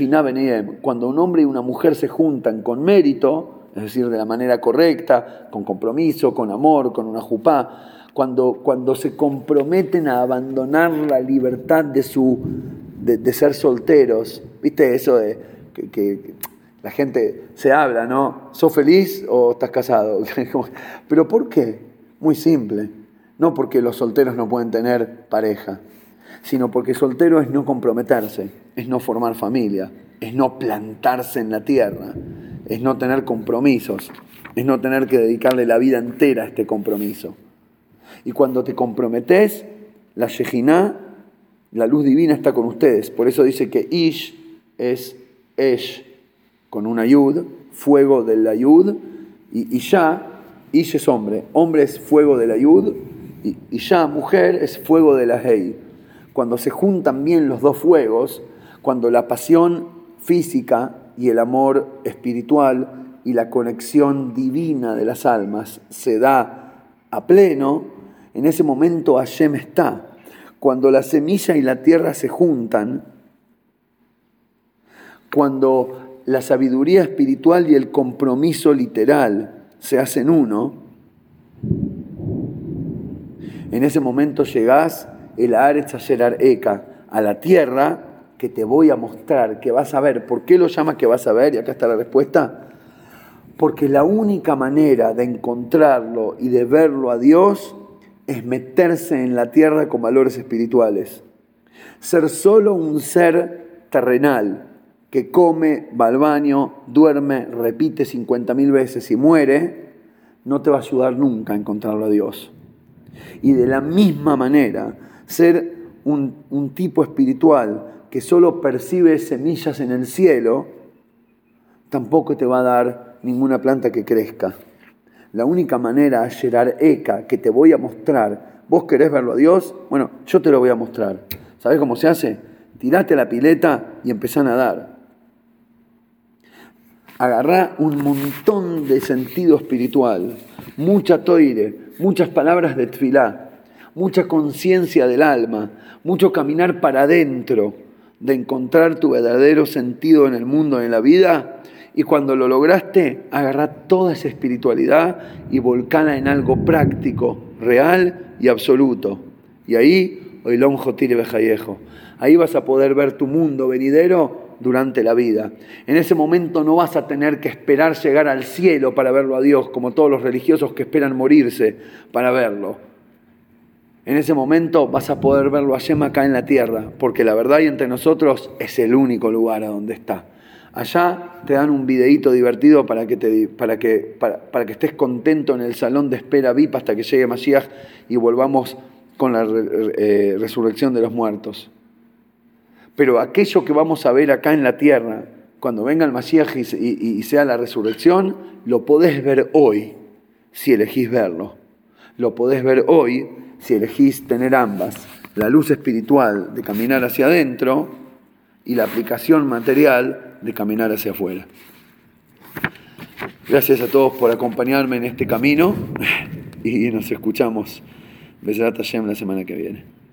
cuando 0.81 1.09
un 1.09 1.19
hombre 1.19 1.43
y 1.43 1.45
una 1.45 1.61
mujer 1.61 1.97
se 1.97 2.09
juntan 2.09 2.63
con 2.63 2.83
mérito, 2.83 3.56
es 3.77 3.83
decir, 3.83 4.09
de 4.09 4.17
la 4.17 4.25
manera 4.25 4.59
correcta, 4.59 5.49
con 5.51 5.63
compromiso, 5.63 6.35
con 6.35 6.51
amor, 6.51 6.95
con 6.95 7.07
una 7.07 7.21
jupá, 7.21 8.09
cuando, 8.15 8.61
cuando 8.63 8.95
se 8.95 9.15
comprometen 9.15 10.09
a 10.09 10.23
abandonar 10.23 10.91
la 10.91 11.21
libertad 11.21 11.85
de, 11.85 12.03
su, 12.03 12.39
de, 13.03 13.33
ser 13.35 13.53
solteros. 13.53 14.43
¿Viste 14.63 14.95
eso 14.95 15.19
de 15.19 15.39
que, 15.75 16.35
la 16.83 16.91
gente 16.91 17.49
se 17.55 17.73
habla, 17.73 18.07
¿no? 18.07 18.49
¿Sos 18.53 18.75
feliz 18.75 19.27
o 19.29 19.53
estás 19.53 19.71
casado? 19.71 20.23
¿Pero 21.09 21.29
por 21.29 21.51
qué? 21.51 21.81
Muy 22.21 22.35
simple. 22.35 22.89
No 23.39 23.53
porque 23.53 23.83
los 23.83 23.97
solteros 23.97 24.37
no 24.37 24.49
pueden 24.49 24.71
tener 24.71 25.27
pareja, 25.29 25.81
sino 26.43 26.71
porque 26.71 26.95
soltero 26.95 27.43
es 27.43 27.51
no 27.51 27.67
comprometerse, 27.67 28.51
es 28.77 28.89
no 28.89 29.01
formar 29.01 29.35
familia, 29.35 29.91
es 30.21 30.33
no 30.33 30.59
plantarse 30.59 31.41
en 31.41 31.51
la 31.51 31.63
tierra, 31.63 32.15
es 32.69 32.81
no 32.81 32.99
tener 32.99 33.25
compromisos, 33.25 34.11
es 34.55 34.65
no 34.65 34.81
tener 34.81 35.07
que 35.07 35.19
dedicarle 35.19 35.67
la 35.67 35.79
vida 35.79 35.99
entera 35.99 36.45
a 36.45 36.47
este 36.47 36.67
compromiso. 36.67 37.37
Y 38.25 38.33
cuando 38.33 38.65
te 38.65 38.75
comprometes, 38.75 39.65
la 40.15 40.27
Shejinah, 40.27 41.01
la 41.73 41.87
luz 41.87 42.05
divina 42.05 42.35
está 42.35 42.53
con 42.53 42.67
ustedes. 42.67 43.11
Por 43.11 43.29
eso 43.29 43.43
dice 43.43 43.71
que 43.71 43.87
Ish 43.91 44.35
es 44.79 45.17
Esh, 45.57 46.05
con 46.71 46.87
una 46.87 47.07
Yud, 47.07 47.45
fuego 47.73 48.25
de 48.25 48.37
la 48.37 48.55
Yud, 48.55 48.97
y, 49.53 49.79
ya, 49.79 50.43
Ish 50.73 50.97
es 50.97 51.09
hombre, 51.09 51.45
hombre 51.53 51.83
es 51.83 52.01
fuego 52.01 52.37
de 52.37 52.47
la 52.47 52.57
y, 52.57 53.79
ya, 53.79 54.07
mujer 54.07 54.57
es 54.57 54.79
fuego 54.79 55.15
de 55.15 55.27
la 55.27 55.41
Hei. 55.41 55.77
Cuando 56.33 56.59
se 56.59 56.71
juntan 56.71 57.25
bien 57.25 57.49
los 57.49 57.61
dos 57.61 57.79
fuegos, 57.79 58.43
cuando 58.83 59.11
la 59.11 59.29
pasión 59.29 59.89
física 60.21 61.06
y 61.17 61.31
el 61.31 61.39
amor 61.39 62.01
espiritual 62.05 63.19
y 63.25 63.33
la 63.33 63.51
conexión 63.51 64.35
divina 64.35 64.95
de 64.95 65.05
las 65.05 65.27
almas 65.27 65.81
se 65.91 66.19
da 66.19 66.75
a 67.11 67.27
pleno, 67.27 67.85
en 68.35 68.47
ese 68.47 68.63
momento 68.63 69.17
Hashem 69.17 69.55
está. 69.55 70.07
Cuando 70.61 70.91
la 70.91 71.03
semilla 71.03 71.57
y 71.57 71.63
la 71.63 71.83
tierra 71.83 72.15
se 72.15 72.29
juntan, 72.29 73.05
cuando 75.33 76.21
la 76.25 76.41
sabiduría 76.41 77.03
espiritual 77.03 77.71
y 77.71 77.75
el 77.75 77.91
compromiso 77.91 78.73
literal 78.73 79.65
se 79.79 79.99
hacen 79.99 80.31
uno, 80.31 80.75
en 83.71 83.85
ese 83.85 84.01
momento 84.01 84.45
llegás 84.45 85.09
el 85.37 85.55
Aretz 85.55 85.95
Eka, 86.11 86.85
a 87.09 87.21
la 87.21 87.41
tierra 87.41 88.06
que 88.39 88.49
te 88.49 88.65
voy 88.65 88.91
a 88.91 88.97
mostrar, 88.97 89.61
que 89.61 89.71
vas 89.71 89.95
a 89.95 90.01
ver. 90.01 90.27
¿Por 90.27 90.45
qué 90.45 90.59
lo 90.59 90.67
llama 90.67 90.97
que 90.97 91.07
vas 91.07 91.27
a 91.27 91.33
ver? 91.33 91.55
Y 91.55 91.59
acá 91.59 91.73
está 91.73 91.87
la 91.87 91.97
respuesta. 91.97 92.69
Porque 93.57 93.89
la 93.89 94.05
única 94.05 94.57
manera 94.57 95.15
de 95.15 95.25
encontrarlo 95.25 96.37
y 96.39 96.49
de 96.49 96.65
verlo 96.65 97.11
a 97.11 97.19
Dios 97.19 97.75
es 98.27 98.45
meterse 98.45 99.23
en 99.23 99.35
la 99.35 99.51
tierra 99.51 99.89
con 99.89 100.03
valores 100.03 100.37
espirituales. 100.37 101.23
Ser 102.01 102.29
solo 102.29 102.75
un 102.75 103.01
ser 103.01 103.87
terrenal 103.91 104.67
que 105.11 105.31
come, 105.31 105.89
va 105.99 106.09
al 106.09 106.19
baño, 106.19 106.75
duerme, 106.87 107.47
repite 107.47 108.05
50.000 108.05 108.71
veces 108.71 109.11
y 109.11 109.17
muere, 109.17 109.95
no 110.45 110.61
te 110.61 110.69
va 110.69 110.77
a 110.77 110.81
ayudar 110.81 111.17
nunca 111.17 111.55
a 111.55 111.57
encontrarlo 111.57 112.05
a 112.05 112.11
Dios. 112.11 112.53
Y 113.41 113.53
de 113.55 113.67
la 113.67 113.81
misma 113.81 114.37
manera, 114.37 114.95
ser 115.25 115.75
un 116.05 116.73
tipo 116.75 117.03
espiritual 117.03 117.96
que 118.11 118.21
solo 118.21 118.61
percibe 118.61 119.19
semillas 119.19 119.81
en 119.81 119.93
el 119.93 120.07
cielo, 120.07 120.67
tampoco 121.89 122.37
te 122.37 122.47
va 122.47 122.61
a 122.61 122.63
dar 122.63 123.19
ninguna 123.23 123.61
planta 123.61 123.91
que 123.91 124.05
crezca. 124.05 124.55
La 125.33 125.45
única 125.45 125.79
manera, 125.79 126.29
Gerard 126.31 126.77
Eka, 126.81 127.27
que 127.27 127.39
te 127.39 127.51
voy 127.51 127.73
a 127.73 127.79
mostrar, 127.79 128.63
vos 128.69 128.85
querés 128.85 129.11
verlo 129.11 129.33
a 129.33 129.37
Dios, 129.37 129.75
bueno, 129.91 130.11
yo 130.27 130.41
te 130.41 130.51
lo 130.51 130.61
voy 130.61 130.71
a 130.71 130.75
mostrar. 130.75 131.21
¿Sabes 131.59 131.79
cómo 131.79 131.97
se 131.97 132.09
hace? 132.09 132.39
Tirate 132.79 133.17
la 133.17 133.29
pileta 133.29 133.95
y 134.05 134.11
empezá 134.11 134.41
a 134.41 134.45
nadar. 134.45 134.97
Agarrá 137.19 137.75
un 137.79 137.97
montón 138.03 138.87
de 138.87 139.01
sentido 139.01 139.57
espiritual, 139.57 140.37
mucha 140.77 141.25
toire, 141.25 141.75
muchas 141.99 142.29
palabras 142.29 142.77
de 142.77 142.87
tfilá, 142.87 143.51
mucha 143.95 144.29
conciencia 144.29 145.07
del 145.07 145.23
alma, 145.23 145.71
mucho 146.05 146.31
caminar 146.31 146.81
para 146.81 147.03
adentro, 147.03 147.75
de 148.21 148.35
encontrar 148.35 148.97
tu 148.97 149.11
verdadero 149.11 149.67
sentido 149.67 150.27
en 150.27 150.35
el 150.35 150.47
mundo, 150.47 150.81
en 150.81 150.91
la 150.91 151.01
vida, 151.01 151.63
y 151.95 152.03
cuando 152.03 152.37
lo 152.37 152.47
lograste, 152.47 153.23
agarrá 153.31 153.69
toda 153.89 154.13
esa 154.13 154.29
espiritualidad 154.29 155.19
y 155.51 155.61
volcala 155.61 156.19
en 156.19 156.29
algo 156.29 156.65
práctico, 156.65 157.39
real 157.61 158.35
y 158.39 158.49
absoluto. 158.49 159.19
Y 159.67 159.77
ahí, 159.77 160.41
Oilom 160.45 160.77
Jotire 160.77 161.15
Bejayejo, 161.15 161.79
ahí 162.19 162.37
vas 162.37 162.55
a 162.55 162.65
poder 162.65 162.95
ver 162.95 163.13
tu 163.13 163.27
mundo 163.27 163.69
venidero 163.69 164.47
durante 164.61 165.03
la 165.03 165.15
vida. 165.15 165.53
En 165.87 165.97
ese 165.97 166.15
momento 166.15 166.65
no 166.65 166.77
vas 166.77 166.97
a 166.97 167.07
tener 167.07 167.41
que 167.41 167.49
esperar 167.49 167.97
llegar 167.97 168.29
al 168.29 168.45
cielo 168.45 168.95
para 168.95 169.11
verlo 169.11 169.37
a 169.37 169.41
Dios, 169.41 169.71
como 169.71 169.93
todos 169.93 170.11
los 170.11 170.23
religiosos 170.23 170.73
que 170.75 170.83
esperan 170.83 171.17
morirse 171.17 171.77
para 172.13 172.31
verlo. 172.31 172.77
En 174.07 174.17
ese 174.17 174.35
momento 174.35 174.87
vas 174.87 175.11
a 175.11 175.21
poder 175.21 175.51
verlo 175.51 175.75
a 175.75 175.79
Yem 175.79 176.05
acá 176.05 176.25
en 176.25 176.33
la 176.33 176.47
tierra, 176.47 176.93
porque 176.97 177.25
la 177.25 177.35
verdad 177.35 177.59
y 177.59 177.67
entre 177.67 177.89
nosotros 177.89 178.51
es 178.61 178.79
el 178.79 178.95
único 178.95 179.33
lugar 179.33 179.65
a 179.65 179.67
donde 179.67 179.95
está. 179.95 180.27
Allá 180.73 181.41
te 181.45 181.55
dan 181.55 181.71
un 181.71 181.87
videíto 181.87 182.31
divertido 182.31 182.87
para 182.87 183.09
que, 183.09 183.17
te, 183.17 183.49
para, 183.49 183.81
que, 183.81 184.17
para, 184.21 184.65
que 184.65 184.73
estés 184.73 184.93
contento 184.93 185.57
en 185.57 185.61
el 185.61 185.75
salón 185.75 186.09
de 186.09 186.19
espera 186.19 186.53
VIP 186.53 186.77
hasta 186.77 186.95
que 186.95 187.03
llegue 187.03 187.27
Mashiach 187.27 187.65
y 188.09 188.15
volvamos 188.15 188.77
con 189.17 189.33
la 189.33 189.45
eh, 189.99 190.37
resurrección 190.39 190.95
de 190.95 191.01
los 191.01 191.11
muertos. 191.11 191.69
Pero 192.95 193.19
aquello 193.19 193.65
que 193.65 193.73
vamos 193.73 194.07
a 194.07 194.13
ver 194.13 194.31
acá 194.31 194.53
en 194.53 194.63
la 194.63 194.77
tierra, 194.77 195.25
cuando 195.59 195.83
venga 195.83 196.05
el 196.05 196.13
Mashiach 196.13 196.55
y, 196.55 196.61
y 196.61 197.23
sea 197.25 197.45
la 197.45 197.57
resurrección, 197.57 198.37
lo 198.67 198.85
podés 198.85 199.25
ver 199.25 199.51
hoy, 199.53 199.95
si 200.53 200.75
elegís 200.75 201.11
verlo. 201.11 201.57
Lo 202.19 202.37
podés 202.37 202.63
ver 202.63 202.85
hoy 202.87 203.27
si 203.67 203.75
elegís 203.75 204.27
tener 204.29 204.55
ambas, 204.55 204.95
la 205.35 205.51
luz 205.51 205.73
espiritual 205.73 206.55
de 206.55 206.63
caminar 206.63 207.03
hacia 207.03 207.27
adentro 207.27 207.91
y 208.65 208.77
la 208.77 208.85
aplicación 208.85 209.47
material 209.49 210.39
de 210.41 210.55
caminar 210.55 210.93
hacia 210.93 211.11
afuera. 211.11 211.47
Gracias 213.49 213.81
a 213.81 213.89
todos 213.89 214.17
por 214.19 214.31
acompañarme 214.31 214.99
en 214.99 215.05
este 215.05 215.27
camino 215.27 215.75
y 216.63 216.91
nos 216.91 217.11
escuchamos. 217.11 217.83
Besat 218.41 218.77
Hashem 218.77 219.07
la 219.07 219.17
semana 219.17 219.45
que 219.45 219.57
viene. 219.57 220.06